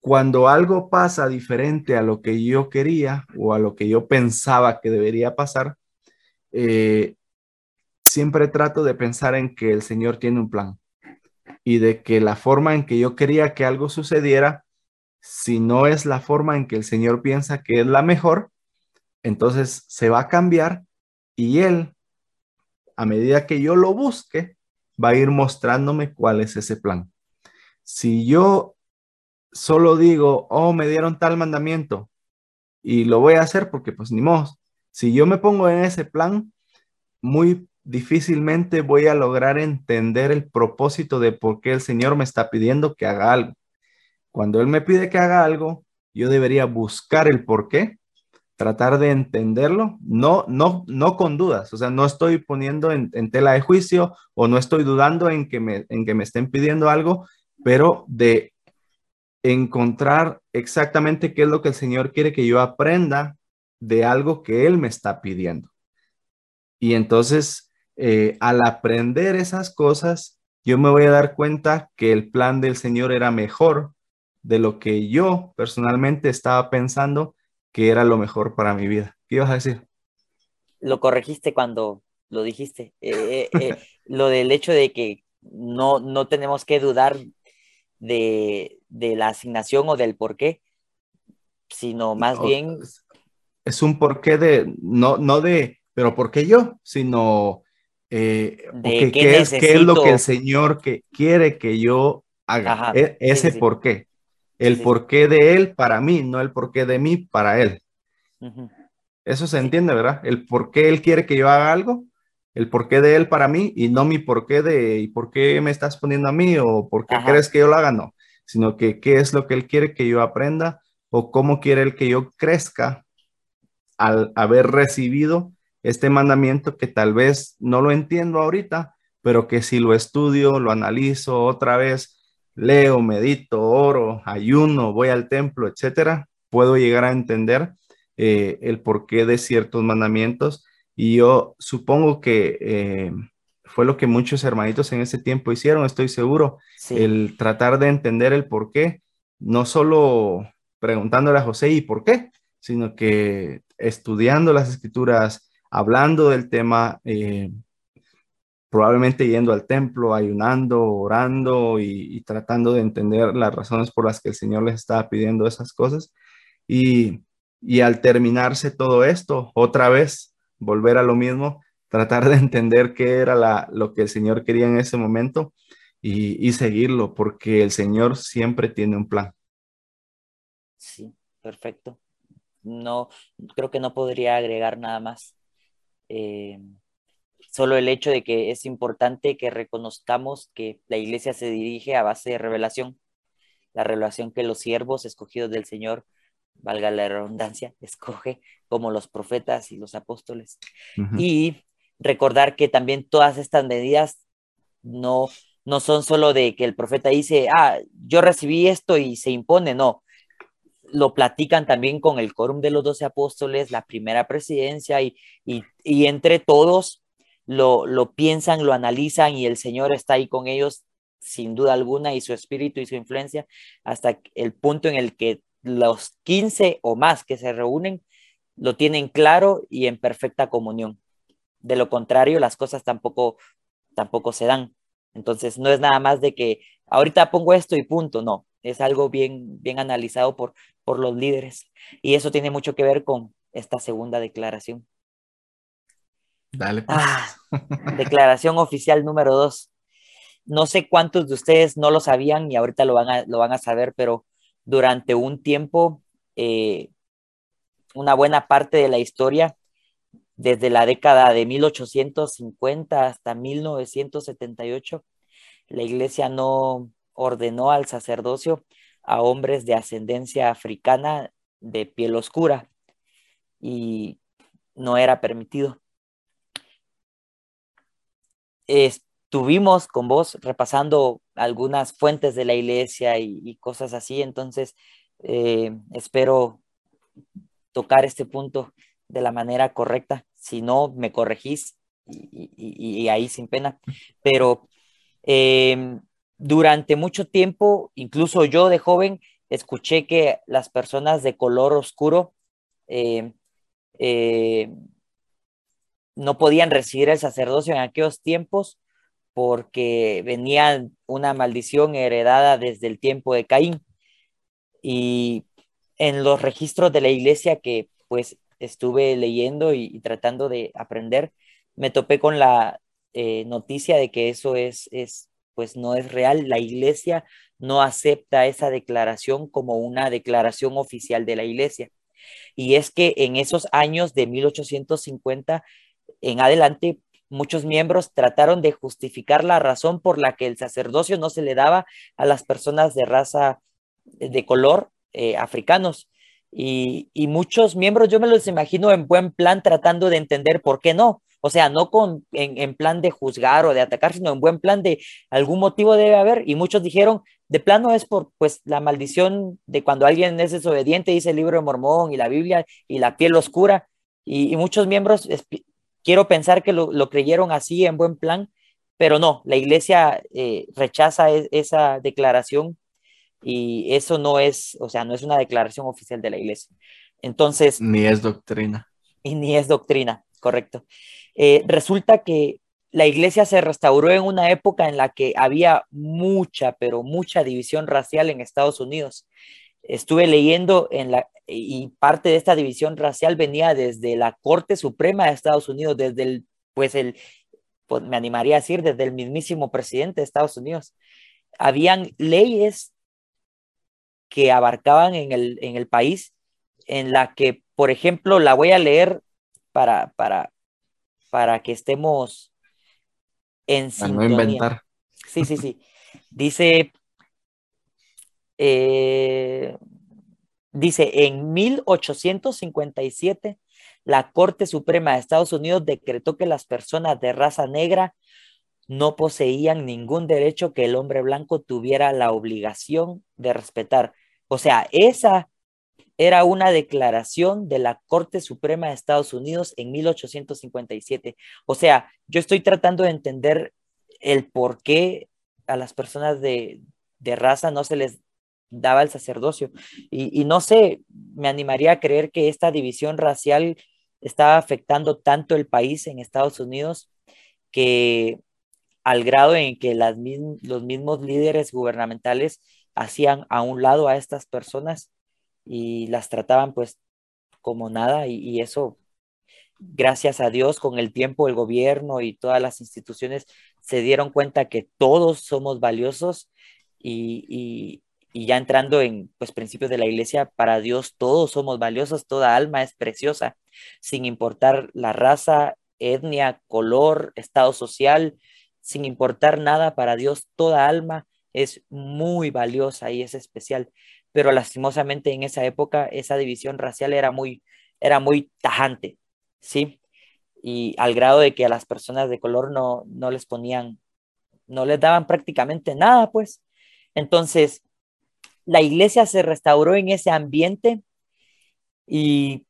[0.00, 4.80] cuando algo pasa diferente a lo que yo quería o a lo que yo pensaba
[4.80, 5.76] que debería pasar,
[6.50, 7.16] eh,
[8.02, 10.78] siempre trato de pensar en que el Señor tiene un plan
[11.62, 14.64] y de que la forma en que yo quería que algo sucediera,
[15.20, 18.50] si no es la forma en que el Señor piensa que es la mejor,
[19.22, 20.84] entonces se va a cambiar
[21.36, 21.94] y Él,
[22.96, 24.56] a medida que yo lo busque,
[25.02, 27.12] va a ir mostrándome cuál es ese plan.
[27.82, 28.76] Si yo
[29.52, 32.10] solo digo, oh, me dieron tal mandamiento
[32.82, 34.48] y lo voy a hacer porque pues ni modo,
[34.90, 36.52] si yo me pongo en ese plan,
[37.20, 42.50] muy difícilmente voy a lograr entender el propósito de por qué el Señor me está
[42.50, 43.52] pidiendo que haga algo.
[44.30, 45.84] Cuando Él me pide que haga algo,
[46.14, 47.98] yo debería buscar el por qué,
[48.62, 53.52] tratar de entenderlo, no, no, no con dudas, o sea, no estoy poniendo en, tela
[53.52, 57.26] de juicio o no estoy dudando en que, me, en que me estén pidiendo algo,
[57.64, 58.52] pero de
[59.42, 63.36] encontrar exactamente qué es lo que el Señor quiere que yo aprenda
[63.80, 65.70] de algo que Él me está pidiendo.
[66.78, 72.30] Y entonces eh, al aprender esas cosas, yo me voy a dar cuenta que el
[72.30, 73.92] plan del Señor era mejor
[74.42, 77.34] de lo que yo personalmente estaba pensando
[77.72, 79.16] que era lo mejor para mi vida.
[79.28, 79.86] ¿Qué ibas a decir?
[80.80, 82.94] Lo corregiste cuando lo dijiste.
[83.00, 87.16] Eh, eh, lo del hecho de que no, no tenemos que dudar
[87.98, 90.60] de, la asignación o del por qué,
[91.68, 92.78] sino más bien...
[93.64, 96.80] Es un porqué de, no, no de, pero ¿por qué yo?
[96.82, 97.62] Sino
[98.10, 102.92] eh, qué, es, qué, es, lo que el Señor que quiere que yo haga.
[102.94, 104.08] E, ese por qué.
[104.62, 107.82] El porqué de Él para mí, no el porqué de mí para Él.
[109.24, 110.20] Eso se entiende, ¿verdad?
[110.24, 112.04] El por qué Él quiere que yo haga algo,
[112.54, 115.70] el porqué de Él para mí y no mi porqué de ¿y por qué me
[115.70, 117.92] estás poniendo a mí o por qué crees que yo lo haga?
[117.92, 121.82] No, sino que qué es lo que Él quiere que yo aprenda o cómo quiere
[121.82, 123.04] Él que yo crezca
[123.98, 125.52] al haber recibido
[125.82, 130.70] este mandamiento que tal vez no lo entiendo ahorita, pero que si lo estudio, lo
[130.70, 132.21] analizo otra vez,
[132.54, 137.72] leo, medito, oro, ayuno, voy al templo, etcétera, puedo llegar a entender
[138.16, 140.64] eh, el porqué de ciertos mandamientos.
[140.94, 143.12] Y yo supongo que eh,
[143.64, 146.58] fue lo que muchos hermanitos en ese tiempo hicieron, estoy seguro,
[146.90, 149.02] el tratar de entender el porqué,
[149.38, 150.46] no solo
[150.78, 152.30] preguntándole a José y por qué,
[152.60, 157.50] sino que estudiando las escrituras, hablando del tema, eh,
[158.72, 164.30] probablemente yendo al templo, ayunando, orando y, tratando de entender las razones por las que
[164.30, 166.14] el Señor les estaba pidiendo esas cosas.
[166.66, 167.20] Y,
[167.82, 173.68] al terminarse todo esto, otra vez, volver a lo mismo, tratar de entender qué era
[173.70, 175.52] lo que el Señor quería en ese momento
[176.00, 179.34] y, y seguirlo, porque el Señor siempre tiene un plan.
[180.78, 181.98] Sí, perfecto.
[182.62, 183.10] No,
[183.54, 185.36] creo que no podría agregar nada más.
[186.08, 186.58] Eh,
[187.52, 192.02] solo el hecho de que es importante que reconozcamos que la iglesia se dirige a
[192.02, 192.98] base de revelación,
[193.74, 196.06] la revelación que los siervos escogidos del Señor,
[196.54, 200.58] valga la redundancia, escoge como los profetas y los apóstoles.
[201.18, 201.56] Y
[201.98, 204.24] recordar que también todas estas medidas
[204.82, 205.28] no,
[205.66, 209.74] no son solo de que el profeta dice, ah, yo recibí esto y se impone,
[209.74, 210.02] no,
[210.92, 215.16] lo platican también con el quórum de los doce apóstoles, la primera presidencia, y,
[215.84, 217.01] entre todos
[217.56, 220.84] lo, piensan, lo analizan, y el Señor está ahí con ellos
[221.20, 223.46] sin duda alguna, y su espíritu y su influencia,
[223.84, 228.02] hasta el punto en el que los 15 o más que se reúnen
[228.56, 231.00] lo tienen claro y en perfecta comunión.
[231.60, 233.36] De lo contrario, las cosas tampoco,
[233.94, 234.74] tampoco se dan.
[235.14, 239.10] Entonces, no es nada más de que ahorita pongo esto y punto, no es algo
[239.10, 241.64] bien, bien analizado por, por los líderes.
[242.00, 244.86] Y eso tiene mucho que ver con esta segunda declaración.
[246.52, 246.82] Dale.
[246.82, 246.98] Pues.
[247.00, 247.28] Ah,
[247.96, 249.70] declaración oficial número dos.
[250.44, 253.52] No sé cuántos de ustedes no lo sabían y ahorita lo van a, lo van
[253.52, 254.26] a saber, pero
[254.64, 256.02] durante un tiempo,
[256.36, 256.90] eh,
[257.94, 259.56] una buena parte de la historia,
[260.36, 265.04] desde la década de 1850 hasta 1978,
[265.68, 268.64] la iglesia no, ordenó al sacerdocio
[269.02, 272.68] a hombres de ascendencia africana de piel oscura
[273.60, 274.18] y
[274.74, 275.81] no era permitido.
[278.66, 284.74] Estuvimos con vos repasando algunas fuentes de la iglesia y, cosas así, entonces
[285.20, 286.60] eh, espero
[287.72, 288.72] tocar este punto
[289.08, 290.26] de la manera correcta.
[290.34, 293.78] Si no, me corregís y, ahí sin pena.
[294.22, 294.68] Pero
[295.22, 296.00] em,
[296.38, 302.34] durante mucho tiempo, incluso yo de joven, escuché que las personas de color oscuro
[302.86, 303.32] eh,
[306.14, 308.78] no podían recibir el sacerdocio en aquellos tiempos
[309.34, 313.82] porque venía una maldición heredada desde el tiempo de Caín.
[314.82, 315.46] Y
[315.98, 321.32] en los registros de la iglesia que pues estuve leyendo y, tratando de aprender,
[321.76, 322.80] me topé con la
[323.14, 326.48] eh, noticia de que eso es, es, pues no es real.
[326.48, 327.24] La iglesia
[327.58, 331.90] no acepta esa declaración como una declaración oficial de la iglesia.
[332.54, 335.64] Y es que en esos años de 1850
[336.22, 336.98] en adelante,
[337.28, 341.54] muchos miembros trataron de justificar la razón por la que el sacerdocio no se le
[341.54, 343.60] daba a las personas de raza
[344.04, 346.08] de color eh, africanos.
[346.54, 350.94] Y, muchos miembros, yo me los imagino en buen plan tratando de entender por qué
[350.94, 351.22] no.
[351.40, 354.60] O sea, no con, en, en, plan de juzgar o de atacar, sino en buen
[354.60, 356.44] plan de algún motivo debe haber.
[356.46, 361.10] Y muchos dijeron, de plano es por pues la maldición de cuando alguien es desobediente,
[361.12, 363.88] dice el libro de Mormón y la Biblia y la piel oscura.
[364.24, 365.28] Y, y muchos miembros
[366.04, 368.50] quiero pensar que lo, creyeron así en buen plan,
[368.96, 372.78] pero no, la iglesia eh, rechaza e, esa declaración
[373.42, 376.74] y eso no es, o sea, no es una declaración oficial de la iglesia.
[377.20, 377.80] Entonces...
[377.80, 378.88] Ni es doctrina.
[379.22, 380.84] Y ni es doctrina, correcto.
[381.34, 386.72] Eh, resulta que la iglesia se restauró en una época en la que había mucha,
[386.72, 389.26] pero mucha división racial en Estados Unidos.
[389.82, 395.26] Estuve leyendo en la, y parte de esta división racial venía desde la Corte Suprema
[395.26, 397.16] de Estados Unidos, desde el, pues el,
[397.86, 400.94] pues me animaría a decir, desde el mismísimo presidente de Estados Unidos.
[401.58, 402.92] Habían leyes
[404.28, 406.32] que abarcaban en el, en el país
[406.86, 409.20] en la que, por ejemplo, la voy a leer
[409.72, 410.52] para, para,
[411.30, 412.52] para que estemos
[413.66, 414.82] en para no inventar.
[415.12, 415.80] Sí, sí, sí.
[416.30, 416.92] Dice,
[418.58, 419.76] eh,
[420.72, 423.58] Dice, en 1857,
[424.04, 428.14] la Corte Suprema de Estados Unidos decretó que las personas de raza negra
[428.88, 434.14] no poseían ningún derecho que el hombre blanco tuviera la obligación de respetar.
[434.48, 435.50] O sea, esa
[436.16, 441.36] era una declaración de la Corte Suprema de Estados Unidos en 1857.
[441.66, 443.74] O sea, yo estoy tratando de entender
[444.20, 445.28] el por qué
[445.66, 446.80] a las personas de,
[447.18, 448.22] de raza no se les
[448.72, 449.70] daba el sacerdocio.
[450.10, 451.02] Y, no sé,
[451.34, 453.76] me animaría a creer que esta división racial
[454.20, 457.10] estaba afectando tanto el país en Estados Unidos
[457.70, 458.40] que
[459.04, 460.16] al grado en que las
[460.62, 462.62] los mismos líderes gubernamentales
[462.94, 465.10] hacían a un lado a estas personas
[465.64, 466.98] y las trataban pues
[467.62, 468.98] como nada y, y eso
[469.78, 473.46] gracias a Dios con el tiempo el gobierno y todas las instituciones
[473.80, 476.50] se dieron cuenta que todos somos valiosos
[476.98, 478.02] y, y
[478.32, 482.82] ya entrando en pues principios de la iglesia, para Dios todos somos valiosos, toda alma
[482.82, 483.56] es preciosa,
[484.00, 488.36] sin importar la raza, etnia, color, estado social,
[488.80, 493.90] sin importar nada, para Dios toda alma es muy valiosa y es especial.
[494.32, 497.62] Pero lastimosamente en esa época esa división racial era muy,
[498.00, 499.18] era muy tajante,
[499.60, 500.00] ¿sí?
[500.62, 503.98] Y al grado de que a las personas de color no, no les ponían,
[504.66, 506.62] no les daban prácticamente nada, pues.
[507.14, 507.82] Entonces,
[508.66, 511.02] la iglesia se restauró en ese ambiente
[512.06, 512.66] y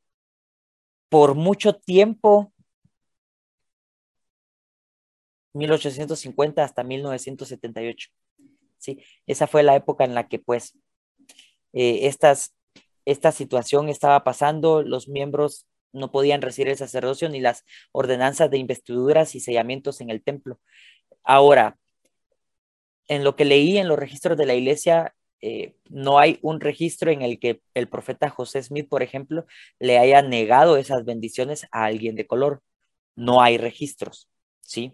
[1.09, 2.51] por mucho tiempo,
[5.53, 8.09] 1850 hasta 1978.
[8.79, 10.77] Sí, esa fue la época en la que pues
[11.73, 12.55] eh, estas,
[13.05, 18.57] esta situación estaba pasando, los miembros no podían recibir el sacerdocio ni las ordenanzas de
[18.57, 20.59] investiduras y sellamientos en el templo.
[21.23, 21.77] Ahora,
[23.07, 25.15] en lo que leí en los registros de la iglesia,
[25.45, 29.45] eh, no hay un registro en el que el profeta José Smith, por ejemplo,
[29.77, 32.63] le haya negado esas bendiciones a alguien de color.
[33.17, 34.29] No hay registros,
[34.61, 34.93] ¿sí?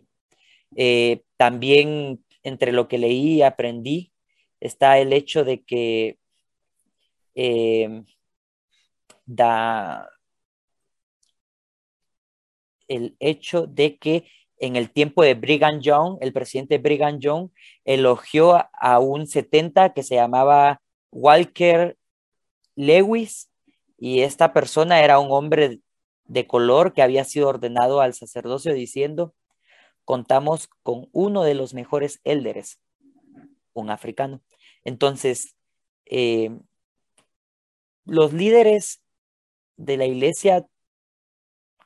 [0.76, 4.12] Eh, también entre lo que leí y aprendí
[4.60, 6.18] está el hecho de que
[7.36, 8.04] eh,
[9.28, 10.10] da
[12.88, 14.26] el hecho de que
[14.60, 17.50] en el tiempo de Brigham Young, el presidente Brigham Young
[17.86, 20.82] elogió a un 70 que se llamaba
[21.12, 21.98] Walker
[22.76, 23.50] Lewis
[23.98, 25.80] y esta persona era un hombre
[26.26, 29.34] de color que había sido ordenado al sacerdocio diciendo,
[30.06, 32.80] contamos con uno de los mejores élderes,
[33.74, 34.42] un africano.
[34.84, 35.56] Entonces,
[36.06, 36.52] eh,
[38.06, 39.02] los líderes
[39.78, 40.68] de la iglesia,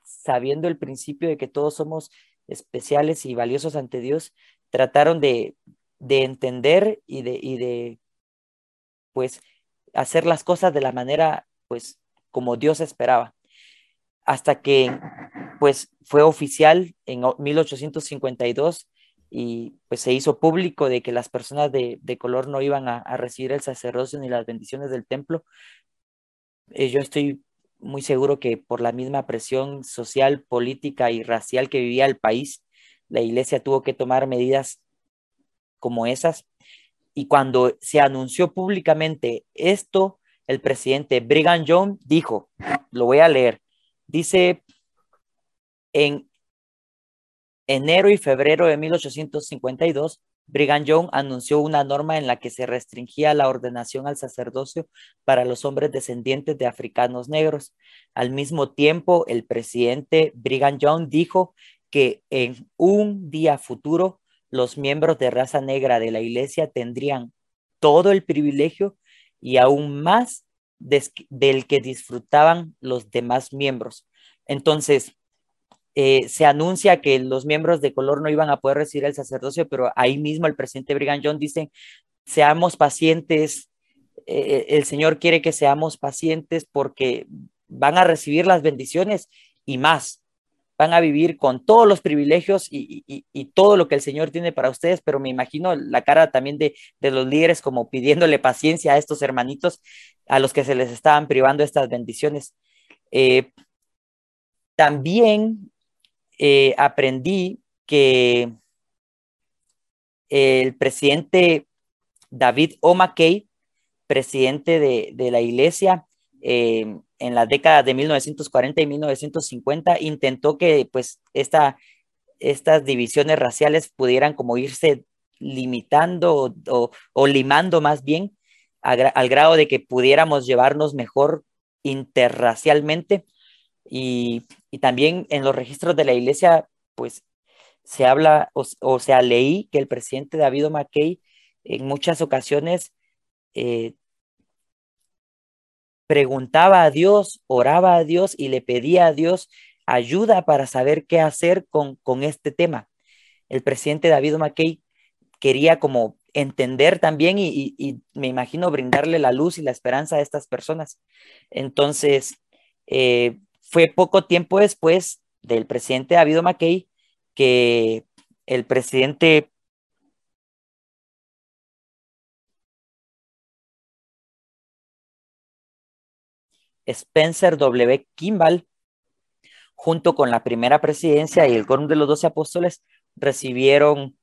[0.04, 2.12] sabiendo el principio de que todos somos
[2.54, 4.34] especiales y valiosos ante Dios,
[4.70, 5.56] trataron de,
[5.99, 7.99] entender y de, y de,
[9.14, 9.41] pues,
[9.93, 11.99] hacer las cosas de la manera, pues,
[12.32, 13.36] como Dios esperaba.
[14.26, 14.99] Hasta que,
[15.60, 18.88] pues, fue oficial en 1852
[19.36, 23.51] y pues se hizo público de que las personas de, color no iban a, recibir
[23.51, 25.43] el sacerdocio ni las bendiciones del templo.
[26.70, 27.43] Eh, yo estoy
[27.84, 32.64] muy seguro que por la misma presión social, política y racial que vivía el país,
[33.10, 34.82] la iglesia tuvo que tomar medidas
[35.80, 36.48] como esas.
[37.14, 42.50] Y cuando se anunció públicamente esto, el presidente Brigham Young dijo,
[42.92, 43.62] lo voy a leer,
[44.08, 44.64] dice,
[45.94, 46.30] en
[47.68, 53.34] enero y febrero de 1852, Brigham Young anunció una norma en la que se restringía
[53.34, 54.88] la ordenación al sacerdocio
[55.24, 57.76] para los hombres descendientes de africanos negros.
[58.14, 61.56] Al mismo tiempo, el presidente Brigham Young dijo
[61.89, 64.20] que en un día futuro
[64.50, 67.34] los miembros de raza negra de la iglesia tendrían
[67.80, 68.98] todo el privilegio
[69.41, 70.46] y aún más
[70.80, 74.08] del que disfrutaban los demás miembros.
[74.46, 75.16] Entonces,
[75.96, 79.68] eh, se anuncia que los miembros de color no iban a poder recibir el sacerdocio,
[79.68, 81.72] pero ahí mismo el presidente Brigham Young dice,
[82.26, 83.70] seamos pacientes,
[84.26, 87.28] eh, el Señor quiere que seamos pacientes porque
[87.68, 89.30] van a recibir las bendiciones
[89.66, 90.24] y más,
[90.78, 93.04] van a vivir con todos los privilegios y,
[93.54, 96.74] todo lo que el Señor tiene para ustedes, pero me imagino la cara también de,
[97.02, 99.82] los líderes como pidiéndole paciencia a estos hermanitos
[100.28, 102.56] a los que se les estaban privando estas bendiciones.
[103.12, 103.52] Eh,
[104.76, 105.72] también
[106.46, 108.52] eh, aprendí que
[110.28, 111.68] el presidente
[112.32, 112.96] David O.
[112.96, 113.48] McKay,
[114.08, 116.06] presidente de, la iglesia,
[116.41, 121.78] eh, en las décadas de 1940 y 1950, intentó que pues esta,
[122.39, 125.06] estas divisiones raciales pudieran como irse
[125.39, 128.36] limitando o, limando más bien
[128.82, 131.46] al grado de que pudiéramos llevarnos mejor
[131.84, 133.24] interracialmente
[133.86, 134.44] y,
[134.82, 137.24] también en los registros de la iglesia, pues
[137.84, 141.22] se habla o, sea, leí que el presidente David McKay
[141.64, 142.94] en muchas ocasiones
[143.54, 143.96] eh,
[146.08, 149.50] preguntaba a Dios, oraba a Dios y le pedía a Dios
[149.86, 152.90] ayuda para saber qué hacer con, con este tema.
[153.50, 154.82] El presidente David McKay
[155.40, 160.22] quería como entender también y, y, me imagino brindarle la luz y la esperanza a
[160.22, 161.00] estas personas.
[161.52, 162.36] Entonces,
[162.88, 163.40] eh,
[163.74, 166.88] fue poco tiempo después del presidente David McKay
[167.34, 168.06] que
[168.46, 169.52] el presidente
[176.86, 178.08] Spencer W.
[178.14, 178.68] Kimball,
[179.74, 182.84] junto con la primera presidencia y el quórum de los doce apóstoles,
[183.16, 184.16] recibieron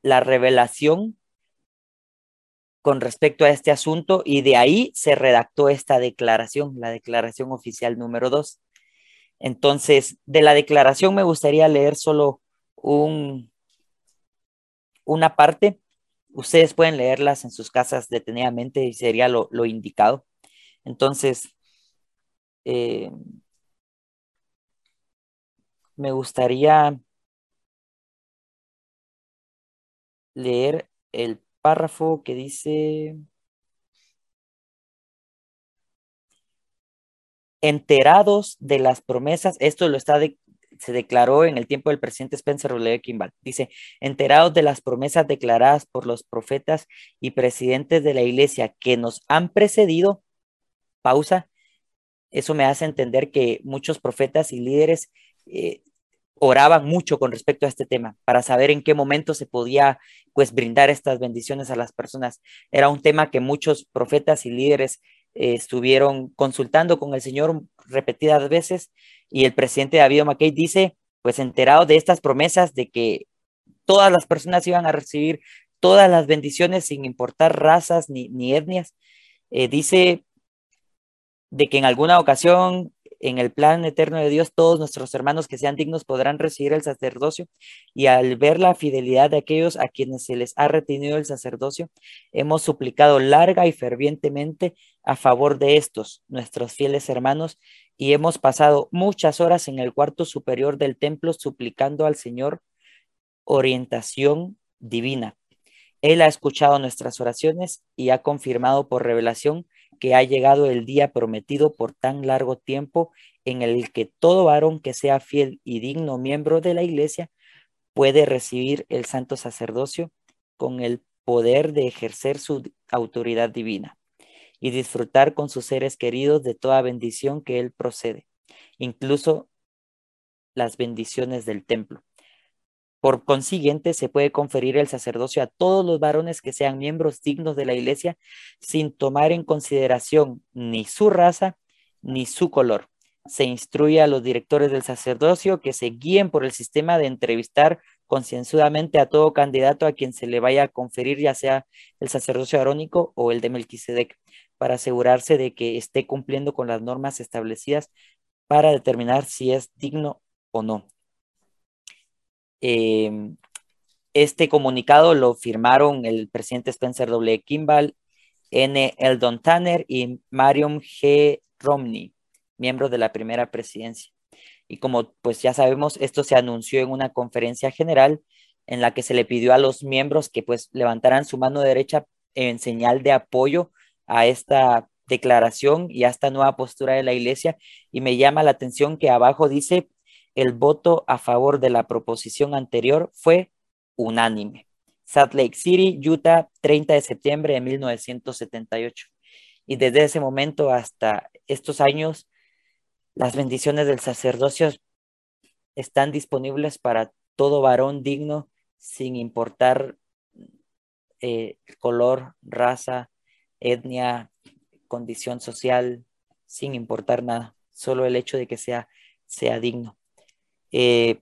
[0.00, 1.18] la revelación
[2.80, 7.98] con respecto a este asunto y de ahí se redactó esta declaración, la declaración oficial
[7.98, 8.60] número dos.
[9.38, 12.40] Entonces, de la declaración me gustaría leer solo
[12.76, 13.50] un,
[15.04, 15.80] una parte.
[16.30, 20.26] Ustedes pueden leerlas en sus casas detenidamente y sería lo, indicado.
[20.84, 21.54] Entonces,
[22.64, 23.10] eh,
[25.96, 26.98] me gustaría
[30.34, 33.16] leer el párrafo que dice...
[37.68, 40.18] enterados de las promesas, esto lo está
[40.78, 43.00] se declaró en el tiempo del presidente Spencer W.
[43.00, 43.32] Kimball.
[43.40, 46.86] Dice, enterados de las promesas declaradas por los profetas
[47.20, 50.22] y presidentes de la iglesia que nos han precedido,
[51.02, 51.48] pausa,
[52.30, 55.10] eso me hace entender que muchos profetas y líderes
[55.46, 55.82] eh,
[56.38, 59.98] oraban mucho con respecto a este tema para saber en qué momento se podía
[60.34, 62.42] pues brindar estas bendiciones a las personas.
[62.70, 65.00] Era un tema que muchos profetas y líderes
[65.36, 68.90] eh, estuvieron consultando con el Señor repetidas veces
[69.28, 73.26] y el presidente David McKay dice, pues enterado de estas promesas de que
[73.84, 75.40] todas las personas iban a recibir
[75.78, 78.94] todas las bendiciones sin importar razas ni, etnias,
[79.50, 80.24] eh, dice
[81.50, 82.94] de que en alguna ocasión
[83.28, 86.82] en el plan eterno de Dios, todos nuestros hermanos que sean dignos podrán recibir el
[86.82, 87.46] sacerdocio
[87.94, 91.88] y al ver la fidelidad de aquellos a quienes se les ha retenido el sacerdocio,
[92.32, 97.58] hemos suplicado larga y fervientemente a favor de estos, nuestros fieles hermanos,
[97.96, 102.60] y hemos pasado muchas horas en el cuarto superior del templo suplicando al Señor
[103.44, 105.36] orientación divina.
[106.02, 109.66] Él ha escuchado nuestras oraciones y ha confirmado por revelación
[109.98, 113.12] que ha llegado el día prometido por tan largo tiempo
[113.44, 117.30] en el que todo varón que sea fiel y digno miembro de la iglesia
[117.94, 120.12] puede recibir el santo sacerdocio
[120.56, 123.98] con el poder de ejercer su autoridad divina.
[124.60, 128.26] y disfrutar con sus seres queridos de toda bendición que Él procede,
[128.78, 129.50] incluso
[130.54, 132.05] las bendiciones del templo.
[133.00, 137.56] Por consiguiente, se puede conferir el sacerdocio a todos los varones que sean miembros dignos
[137.56, 138.16] de la iglesia
[138.60, 141.56] sin tomar en consideración ni su raza
[142.02, 142.88] ni su color.
[143.26, 147.80] Se instruye a los directores del sacerdocio que se guíen por el sistema de entrevistar
[148.06, 151.66] concienzudamente a todo candidato a quien se le vaya a conferir, ya sea
[152.00, 154.16] el sacerdocio arónico o el de Melquisedec,
[154.58, 157.90] para asegurarse de que esté cumpliendo con las normas establecidas
[158.46, 160.22] para determinar si es digno
[160.52, 160.86] o no.
[162.60, 163.36] Em,
[164.14, 167.42] este comunicado lo firmaron el presidente Spencer W.
[167.42, 167.94] Kimball,
[168.50, 168.94] N.
[168.98, 171.42] Eldon Tanner y Marion G.
[171.58, 172.14] Romney,
[172.58, 174.12] miembros de la primera presidencia.
[174.68, 178.20] Y como pues ya sabemos, esto se anunció en una conferencia general
[178.66, 182.06] en la que se le pidió a los miembros que pues levantaran su mano derecha
[182.34, 183.70] en señal de apoyo
[184.06, 187.56] a esta declaración y a esta nueva postura de la iglesia.
[187.92, 189.88] Y me llama la atención que abajo dice
[190.36, 193.50] el voto a favor de la proposición anterior fue
[193.96, 194.68] unánime.
[195.04, 199.06] Salt Lake City, Utah, 30 de septiembre de 1978.
[199.66, 202.28] Y desde ese momento hasta estos años,
[203.14, 204.70] las bendiciones del sacerdocio
[205.74, 209.96] están disponibles para todo varón digno, sin importar
[211.20, 213.10] eh, color, raza,
[213.58, 214.30] etnia,
[214.86, 216.04] condición social,
[216.44, 218.88] sin importar nada, solo el hecho de que sea,
[219.26, 219.95] sea digno.
[220.78, 221.20] Eh,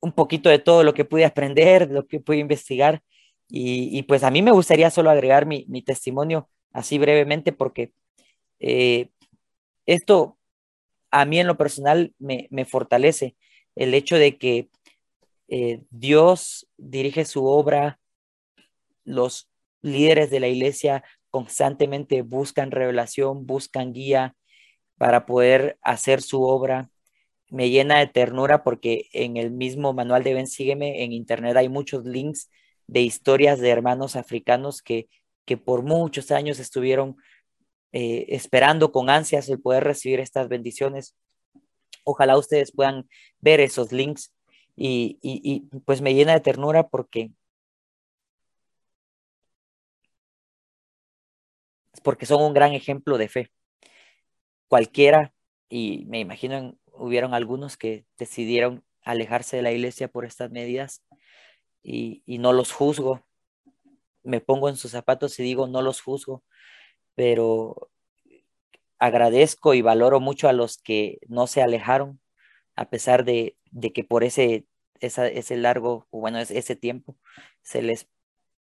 [0.00, 3.02] un poquito de todo lo que pude aprender, lo que pude investigar.
[3.48, 7.92] Y, pues a mí me gustaría solo agregar mi, testimonio así brevemente porque
[8.58, 9.10] eh,
[9.86, 10.36] esto
[11.12, 13.36] a mí en lo personal me, fortalece
[13.76, 14.70] el hecho de que
[15.46, 18.00] eh, Dios dirige su obra,
[19.04, 19.48] los
[19.82, 24.34] líderes de la iglesia constantemente buscan revelación, buscan guía
[24.98, 26.90] para poder hacer su obra
[27.50, 31.68] me llena de ternura porque en el mismo manual de Ben Sígueme en internet hay
[31.68, 32.50] muchos links
[32.86, 35.08] de historias de hermanos africanos que,
[35.44, 37.16] que por muchos años estuvieron
[37.92, 41.14] eh, esperando con ansias el poder recibir estas bendiciones.
[42.04, 43.08] Ojalá ustedes puedan
[43.40, 44.32] ver esos links
[44.76, 47.30] y, y pues me llena de ternura porque
[52.02, 53.50] porque son un gran ejemplo de fe.
[54.68, 55.32] Cualquiera,
[55.68, 61.02] y me imagino hubieron algunos que decidieron alejarse de la iglesia por estas medidas
[61.82, 63.24] y, no los juzgo.
[64.24, 66.42] Me pongo en sus zapatos y digo, no los juzgo,
[67.14, 67.90] pero
[68.98, 72.20] agradezco y valoro mucho a los que no se alejaron,
[72.74, 73.56] a pesar de,
[73.94, 74.66] que por ese,
[75.00, 77.16] ese largo, bueno, ese tiempo,
[77.62, 78.08] se les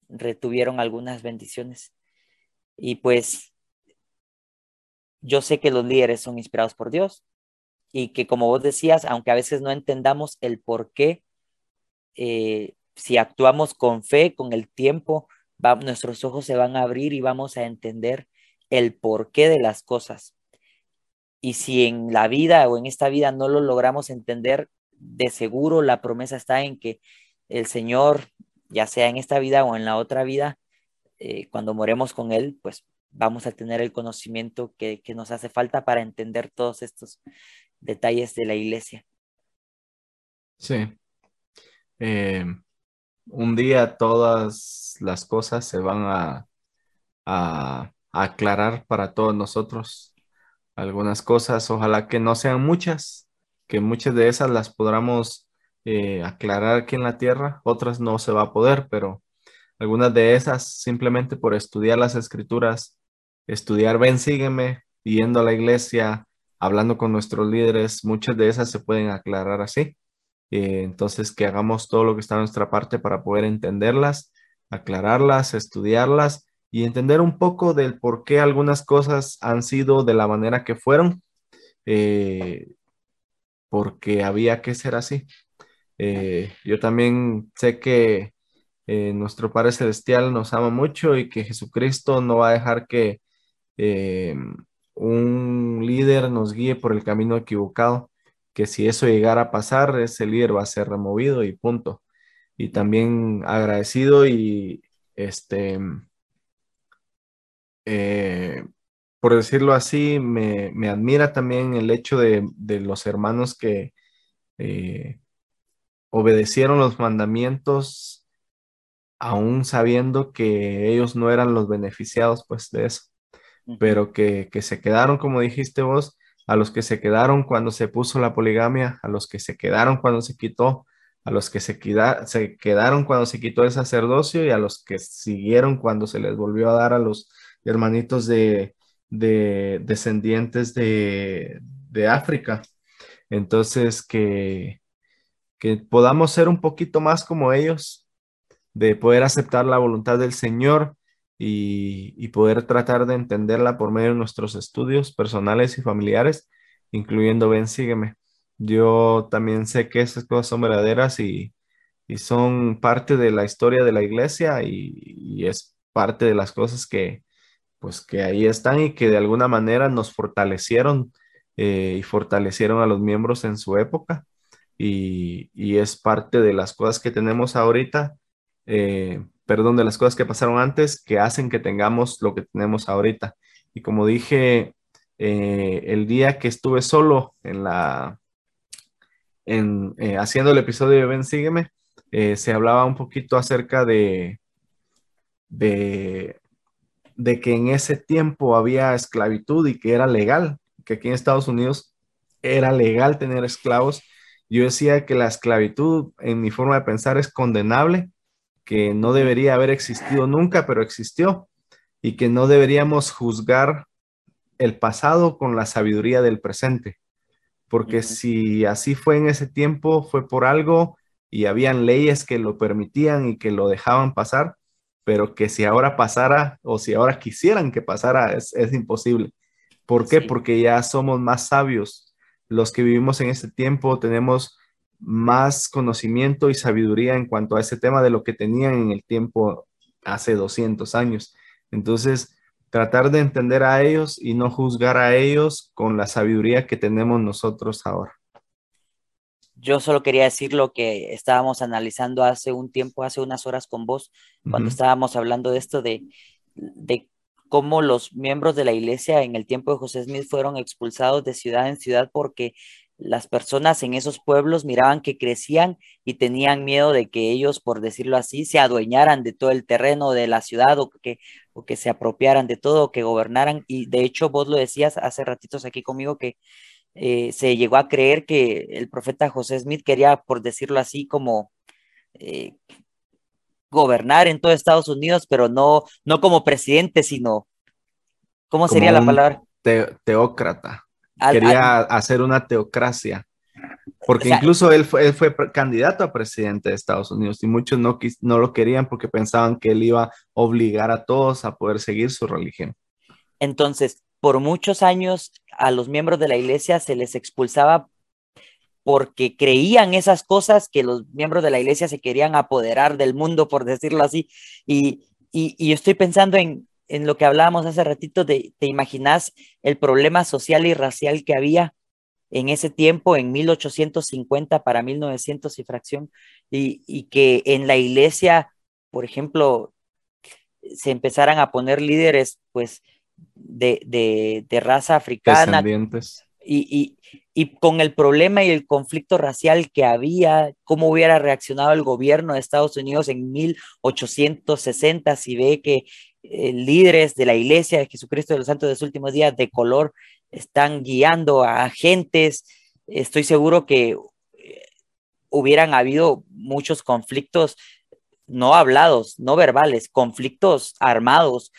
[0.10, 1.94] retuvieron algunas bendiciones.
[2.78, 3.54] Y pues
[5.22, 7.24] yo sé que los líderes son inspirados por Dios,
[7.92, 11.24] y que como vos decías, aunque a veces no entendamos el por qué,
[12.16, 15.28] eh, si actuamos con fe, con el tiempo,
[15.82, 18.28] nuestros ojos se van a abrir y vamos a entender
[18.70, 20.36] el porqué de las cosas.
[21.42, 25.82] Y si en la vida o en esta vida no lo logramos entender, de seguro
[25.82, 27.00] la promesa está en que
[27.50, 28.22] el Señor,
[28.70, 30.58] ya sea en esta vida o en la otra vida,
[31.20, 35.48] eh, cuando moremos con Él, pues vamos a tener el conocimiento que, que, nos hace
[35.50, 37.22] falta para entender todos estos
[37.86, 39.06] detalles de la iglesia.
[40.58, 40.98] Sí.
[42.00, 42.46] Eh,
[43.28, 46.48] un día todas las cosas se van a,
[47.26, 50.14] a, aclarar para todos nosotros.
[50.76, 53.30] Algunas cosas, ojalá que no sean muchas,
[53.68, 55.48] que muchas de esas las podamos
[55.86, 59.24] eh, aclarar aquí en la tierra, otras no se va a poder, pero
[59.80, 63.00] algunas de esas simplemente por estudiar las escrituras,
[63.48, 66.28] estudiar, ven, sígueme, yendo a la iglesia,
[66.60, 69.98] hablando con nuestros líderes, muchas de esas se pueden aclarar así.
[70.52, 74.32] Eh, entonces, que hagamos todo lo que está a nuestra parte para poder entenderlas,
[74.70, 80.28] aclararlas, estudiarlas y entender un poco del por qué algunas cosas han sido de la
[80.28, 81.24] manera que fueron,
[81.86, 82.68] eh,
[83.70, 85.26] porque había que ser así.
[85.98, 88.34] Eh, yo también sé que
[88.88, 93.20] nuestro Padre Celestial nos ama mucho y que Jesucristo no va a dejar que
[94.96, 98.12] un líder nos guíe por el camino equivocado,
[98.54, 102.04] que si eso llegara a pasar, ese líder va a ser removido y punto.
[102.58, 104.84] Y también agradecido y
[105.16, 105.80] este,
[107.86, 108.66] eh,
[109.20, 112.44] por decirlo así, me, admira también el hecho de,
[112.80, 113.94] los hermanos que
[114.58, 115.20] eh,
[116.12, 118.26] obedecieron los mandamientos
[119.20, 123.02] aún sabiendo que ellos no eran los beneficiados pues de eso.
[123.80, 126.18] Pero que, que se quedaron, como dijiste vos,
[126.48, 129.98] a los que se quedaron cuando se puso la poligamia, a los que se quedaron
[129.98, 130.86] cuando se quitó,
[131.24, 131.80] a los que se,
[132.28, 136.38] se quedaron cuando se quitó el sacerdocio y a los que siguieron cuando se les
[136.38, 137.30] volvió a dar a los
[137.64, 138.76] hermanitos de,
[139.10, 141.60] descendientes de,
[142.08, 142.62] África.
[143.30, 144.82] Entonces, que,
[145.58, 148.08] que podamos ser un poquito más como ellos,
[148.74, 150.96] de poder aceptar la voluntad del Señor
[151.38, 156.50] y, poder tratar de entenderla por medio de nuestros estudios personales y familiares,
[156.92, 158.16] incluyendo Ven, sígueme.
[158.58, 161.54] Yo también sé que esas cosas son verdaderas y,
[162.18, 167.24] son parte de la historia de la iglesia y, es parte de las cosas que,
[167.80, 171.14] pues, que ahí están y que de alguna manera nos fortalecieron
[171.58, 174.26] eh, y fortalecieron a los miembros en su época
[174.78, 178.16] y, es parte de las cosas que tenemos ahorita.
[178.66, 182.90] Eh, perdón, de las cosas que pasaron antes que hacen que tengamos lo que tenemos
[182.90, 183.36] ahorita.
[183.74, 184.74] Y como dije,
[185.18, 188.20] eh, el día que estuve solo en la,
[189.46, 191.70] en, eh, haciendo el episodio de Ven, sígueme,
[192.12, 194.40] eh, se hablaba un poquito acerca de,
[195.50, 196.40] de,
[197.16, 201.48] de que en ese tiempo había esclavitud y que era legal, que aquí en Estados
[201.48, 201.96] Unidos
[202.42, 204.04] era legal tener esclavos.
[204.50, 208.12] Yo decía que la esclavitud, en mi forma de pensar, es condenable
[208.66, 211.48] que no debería haber existido nunca, pero existió,
[212.02, 213.86] y que no deberíamos juzgar
[214.58, 216.98] el pasado con la sabiduría del presente,
[217.70, 220.98] porque si así fue en ese tiempo, fue por algo
[221.30, 224.56] y habían leyes que lo permitían y que lo dejaban pasar,
[225.04, 229.32] pero que si ahora pasara o si ahora quisieran que pasara, es, imposible.
[229.86, 230.22] ¿Por qué?
[230.22, 232.16] Porque ya somos más sabios.
[232.48, 234.58] Los que vivimos en ese tiempo tenemos
[235.00, 239.04] más conocimiento y sabiduría en cuanto a ese tema de lo que tenían en el
[239.04, 239.68] tiempo
[240.04, 241.36] hace 200 años.
[241.72, 242.36] Entonces,
[242.70, 247.22] tratar de entender a ellos y no juzgar a ellos con la sabiduría que tenemos
[247.22, 248.14] nosotros ahora.
[249.56, 253.86] Yo solo quería decir lo que estábamos analizando hace un tiempo, hace unas horas con
[253.86, 254.12] vos,
[254.50, 256.04] cuando estábamos hablando de esto de,
[256.56, 257.08] de
[257.50, 261.34] cómo los miembros de la iglesia en el tiempo de José Smith fueron expulsados de
[261.34, 262.54] ciudad en ciudad porque
[262.98, 267.82] las personas en esos pueblos miraban que crecían y tenían miedo de que ellos, por
[267.82, 271.20] decirlo así, se adueñaran de todo el terreno de la ciudad o que,
[271.54, 273.66] o que se apropiaran de todo, o que gobernaran.
[273.68, 276.38] Y de hecho, vos lo decías hace ratitos aquí conmigo que
[276.94, 281.52] eh, se llegó a creer que el profeta José Smith quería, por decirlo así, como
[282.14, 282.54] eh,
[283.70, 287.48] gobernar en todo Estados Unidos, pero no, no como presidente, sino,
[288.48, 289.42] ¿cómo sería la palabra?
[290.04, 290.86] teócrata
[291.32, 293.26] quería hacer una teocracia.
[294.06, 298.38] Porque incluso él fue, fue, candidato a presidente de Estados Unidos y muchos no, no
[298.38, 302.28] lo querían porque pensaban que él iba a obligar a todos a poder seguir su
[302.28, 302.76] religión.
[303.40, 307.88] Entonces, por muchos años a los miembros de la iglesia se les expulsaba
[308.84, 313.48] porque creían esas cosas que los miembros de la iglesia se querían apoderar del mundo,
[313.48, 314.30] por decirlo así.
[314.68, 319.34] Y, y, y estoy pensando en, en lo que hablábamos hace ratito, de, ¿te imaginas
[319.64, 321.74] el problema social y racial que había
[322.32, 326.12] en ese tiempo, en 1850 para 1900 y fracción,
[326.52, 328.52] y, que en la iglesia,
[328.92, 329.74] por ejemplo,
[330.76, 332.82] se empezaran a poner líderes, pues,
[333.36, 333.80] de,
[334.50, 335.64] de, raza africana.
[336.48, 336.98] Y,
[337.34, 342.34] y, con el problema y el conflicto racial que había, cómo hubiera reaccionado el gobierno
[342.34, 345.86] de Estados Unidos en 1860 si ve que
[346.32, 349.50] eh, líderes de la iglesia de Jesucristo de los Santos de los Últimos Días de
[349.50, 349.94] color
[350.32, 352.46] están guiando a agentes.
[352.88, 353.98] Estoy seguro que
[354.34, 354.62] eh,
[355.30, 357.58] hubieran habido muchos conflictos
[358.28, 361.52] no hablados, no verbales, conflictos armados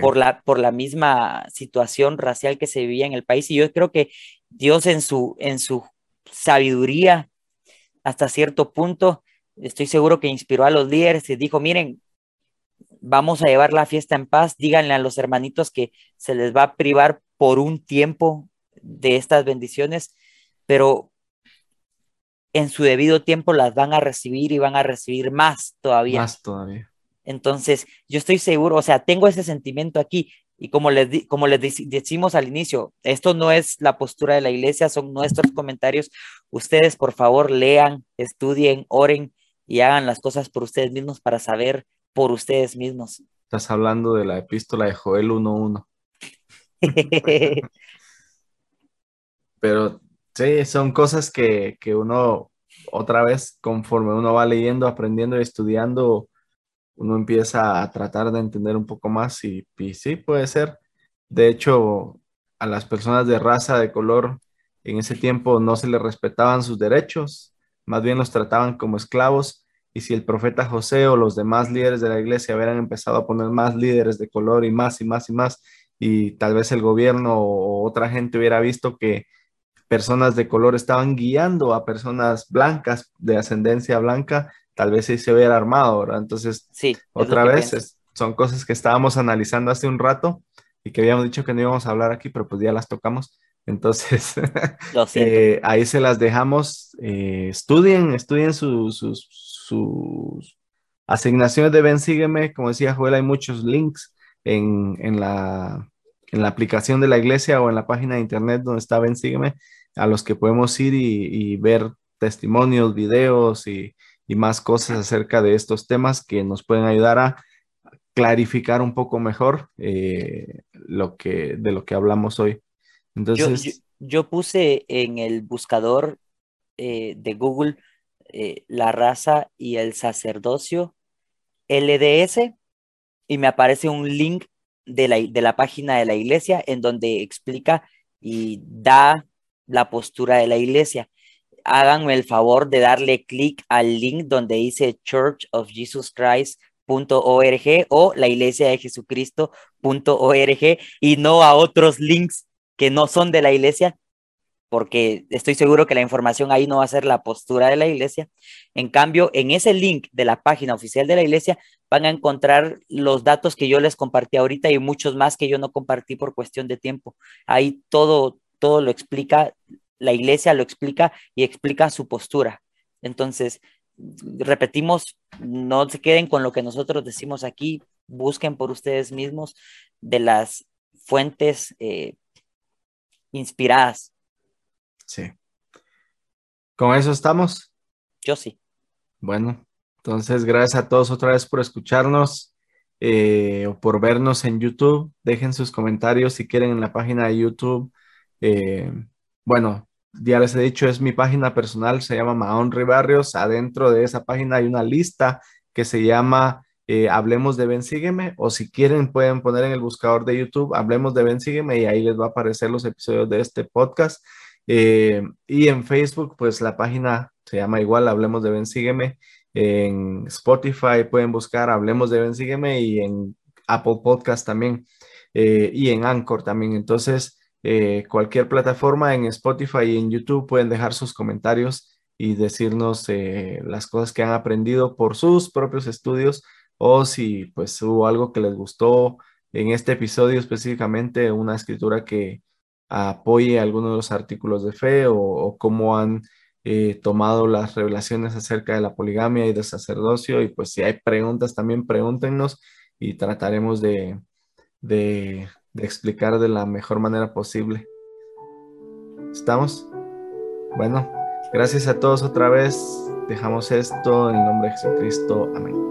[0.00, 3.50] por, la, por la misma situación racial que se vivía en el país.
[3.50, 4.10] Y yo creo que
[4.48, 5.84] Dios en su, en su
[6.30, 7.30] sabiduría,
[8.02, 9.22] hasta cierto punto,
[9.56, 12.00] estoy seguro que inspiró a los líderes y dijo, miren,
[13.00, 16.62] vamos a llevar la fiesta en paz, díganle a los hermanitos que se les va
[16.62, 18.48] a privar por un tiempo
[18.82, 20.14] de estas bendiciones,
[20.66, 21.10] pero
[22.52, 26.20] en su debido tiempo las van a recibir y van a recibir más todavía.
[26.20, 26.90] Más todavía.
[27.24, 31.60] Entonces, yo estoy seguro, o sea, tengo ese sentimiento aquí y como les, como les
[31.88, 36.10] decimos al inicio, esto no es la postura de la iglesia, son nuestros comentarios.
[36.50, 39.32] Ustedes, por favor, lean, estudien, oren
[39.66, 43.22] y hagan las cosas por ustedes mismos para saber por ustedes mismos.
[43.44, 45.86] Estás hablando de la epístola de Joel 1.1.
[49.60, 50.00] Pero
[50.34, 52.50] sí, son cosas que, uno,
[52.92, 56.28] otra vez, conforme uno va leyendo, aprendiendo y estudiando,
[56.96, 60.78] uno empieza a tratar de entender un poco más y, sí, puede ser.
[61.28, 62.20] De hecho,
[62.58, 64.38] a las personas de raza, de color,
[64.84, 67.54] en ese tiempo no se les respetaban sus derechos,
[67.84, 69.59] más bien los trataban como esclavos.
[69.92, 73.26] Y si el profeta José o los demás líderes de la iglesia hubieran empezado a
[73.26, 75.62] poner más líderes de color y más y más y más,
[75.98, 79.26] y tal vez el gobierno o otra gente hubiera visto que
[79.88, 85.32] personas de color estaban guiando a personas blancas, de ascendencia blanca, tal vez sí se
[85.32, 86.18] hubiera armado, ¿verdad?
[86.18, 90.42] Entonces, sí, otra vez, son cosas que estábamos analizando hace un rato
[90.84, 93.38] y que habíamos dicho que no íbamos a hablar aquí, pero pues ya las tocamos.
[93.66, 94.34] Entonces,
[95.14, 96.96] eh, ahí se las dejamos.
[97.02, 99.02] Eh, estudien, estudien sus,
[99.70, 100.58] sus,
[101.06, 102.52] asignaciones de Ben Sígueme.
[102.52, 104.14] Como decía Joel, hay muchos links
[104.44, 105.88] en, en, la,
[106.28, 109.16] en la aplicación de la iglesia o en la página de internet donde está Ben
[109.16, 109.54] Sígueme,
[109.96, 113.96] a los que podemos ir y, ver testimonios, videos y,
[114.28, 117.44] y más cosas acerca de estos temas que nos pueden ayudar a
[118.14, 122.60] clarificar un poco mejor eh, lo que, de lo que hablamos hoy.
[123.14, 126.18] Entonces, yo, puse en el buscador
[126.76, 127.76] eh, de Google
[128.32, 130.94] eh, la raza y el sacerdocio
[131.68, 132.54] LDS
[133.28, 134.46] y me aparece un link
[134.86, 137.88] de la, de la página de la iglesia en donde explica
[138.20, 139.26] y da
[139.66, 141.08] la postura de la iglesia.
[141.64, 147.86] Háganme el favor de darle clic al link donde dice Church of Jesus Christ .org
[147.88, 152.46] o la iglesia de Jesucristo.org y no a otros links
[152.76, 153.96] que no son de la iglesia,
[154.70, 157.88] porque estoy seguro que la información ahí no va a ser la postura de la
[157.88, 158.28] iglesia.
[158.72, 161.58] En cambio, en ese link de la página oficial de la iglesia
[161.90, 165.58] van a encontrar los datos que yo les compartí ahorita y muchos más que yo
[165.58, 167.16] no compartí por cuestión de tiempo.
[167.46, 169.54] Ahí todo, todo lo explica,
[169.98, 172.62] la iglesia lo explica y explica su postura.
[173.02, 173.60] Entonces,
[174.38, 179.56] repetimos, no se queden con lo que nosotros decimos aquí, busquen por ustedes mismos
[180.00, 180.64] de las
[180.94, 182.14] fuentes eh,
[183.32, 184.12] inspiradas.
[185.10, 185.32] Sí.
[186.76, 187.72] ¿Con eso estamos?
[188.24, 188.60] Yo sí.
[189.18, 189.66] Bueno,
[189.96, 192.54] entonces gracias a todos otra vez por escucharnos
[193.00, 195.12] eh, o por vernos en YouTube.
[195.24, 197.92] Dejen sus comentarios si quieren en la página de YouTube.
[198.40, 198.92] Eh,
[199.44, 203.34] bueno, ya les he dicho, es mi página personal, se llama Mahón Ribarrios.
[203.34, 205.40] Adentro de esa página hay una lista
[205.72, 209.80] que se llama eh, Hablemos de Ben Sígueme, o si quieren pueden poner en el
[209.80, 213.28] buscador de YouTube Hablemos de Ben Sígueme y ahí les va a aparecer los episodios
[213.28, 214.24] de este podcast.
[214.66, 219.18] Eh, y en Facebook, pues la página se llama igual Hablemos de Ben Sígueme.
[219.54, 224.86] En Spotify pueden buscar Hablemos de Ben Sígueme y en Apple Podcast también
[225.34, 226.74] eh, y en Anchor también.
[226.74, 233.06] Entonces, eh, cualquier plataforma en Spotify y en YouTube pueden dejar sus comentarios y decirnos
[233.08, 236.42] las cosas que han aprendido por sus propios estudios
[236.76, 239.18] o si pues hubo algo que les gustó
[239.52, 242.42] en este episodio específicamente, una escritura que
[242.90, 246.22] apoye algunos de los artículos de fe o, cómo han
[246.64, 251.00] eh, tomado las revelaciones acerca de la poligamia y del sacerdocio y pues si hay
[251.04, 252.60] preguntas también pregúntenos
[252.98, 254.18] y trataremos de
[255.72, 257.86] de explicar de la mejor manera posible.
[259.32, 259.86] ¿Estamos?
[260.76, 261.10] Bueno,
[261.52, 262.76] gracias a todos otra vez.
[263.28, 265.50] Dejamos esto en el nombre de Jesucristo.
[265.54, 265.89] Amén.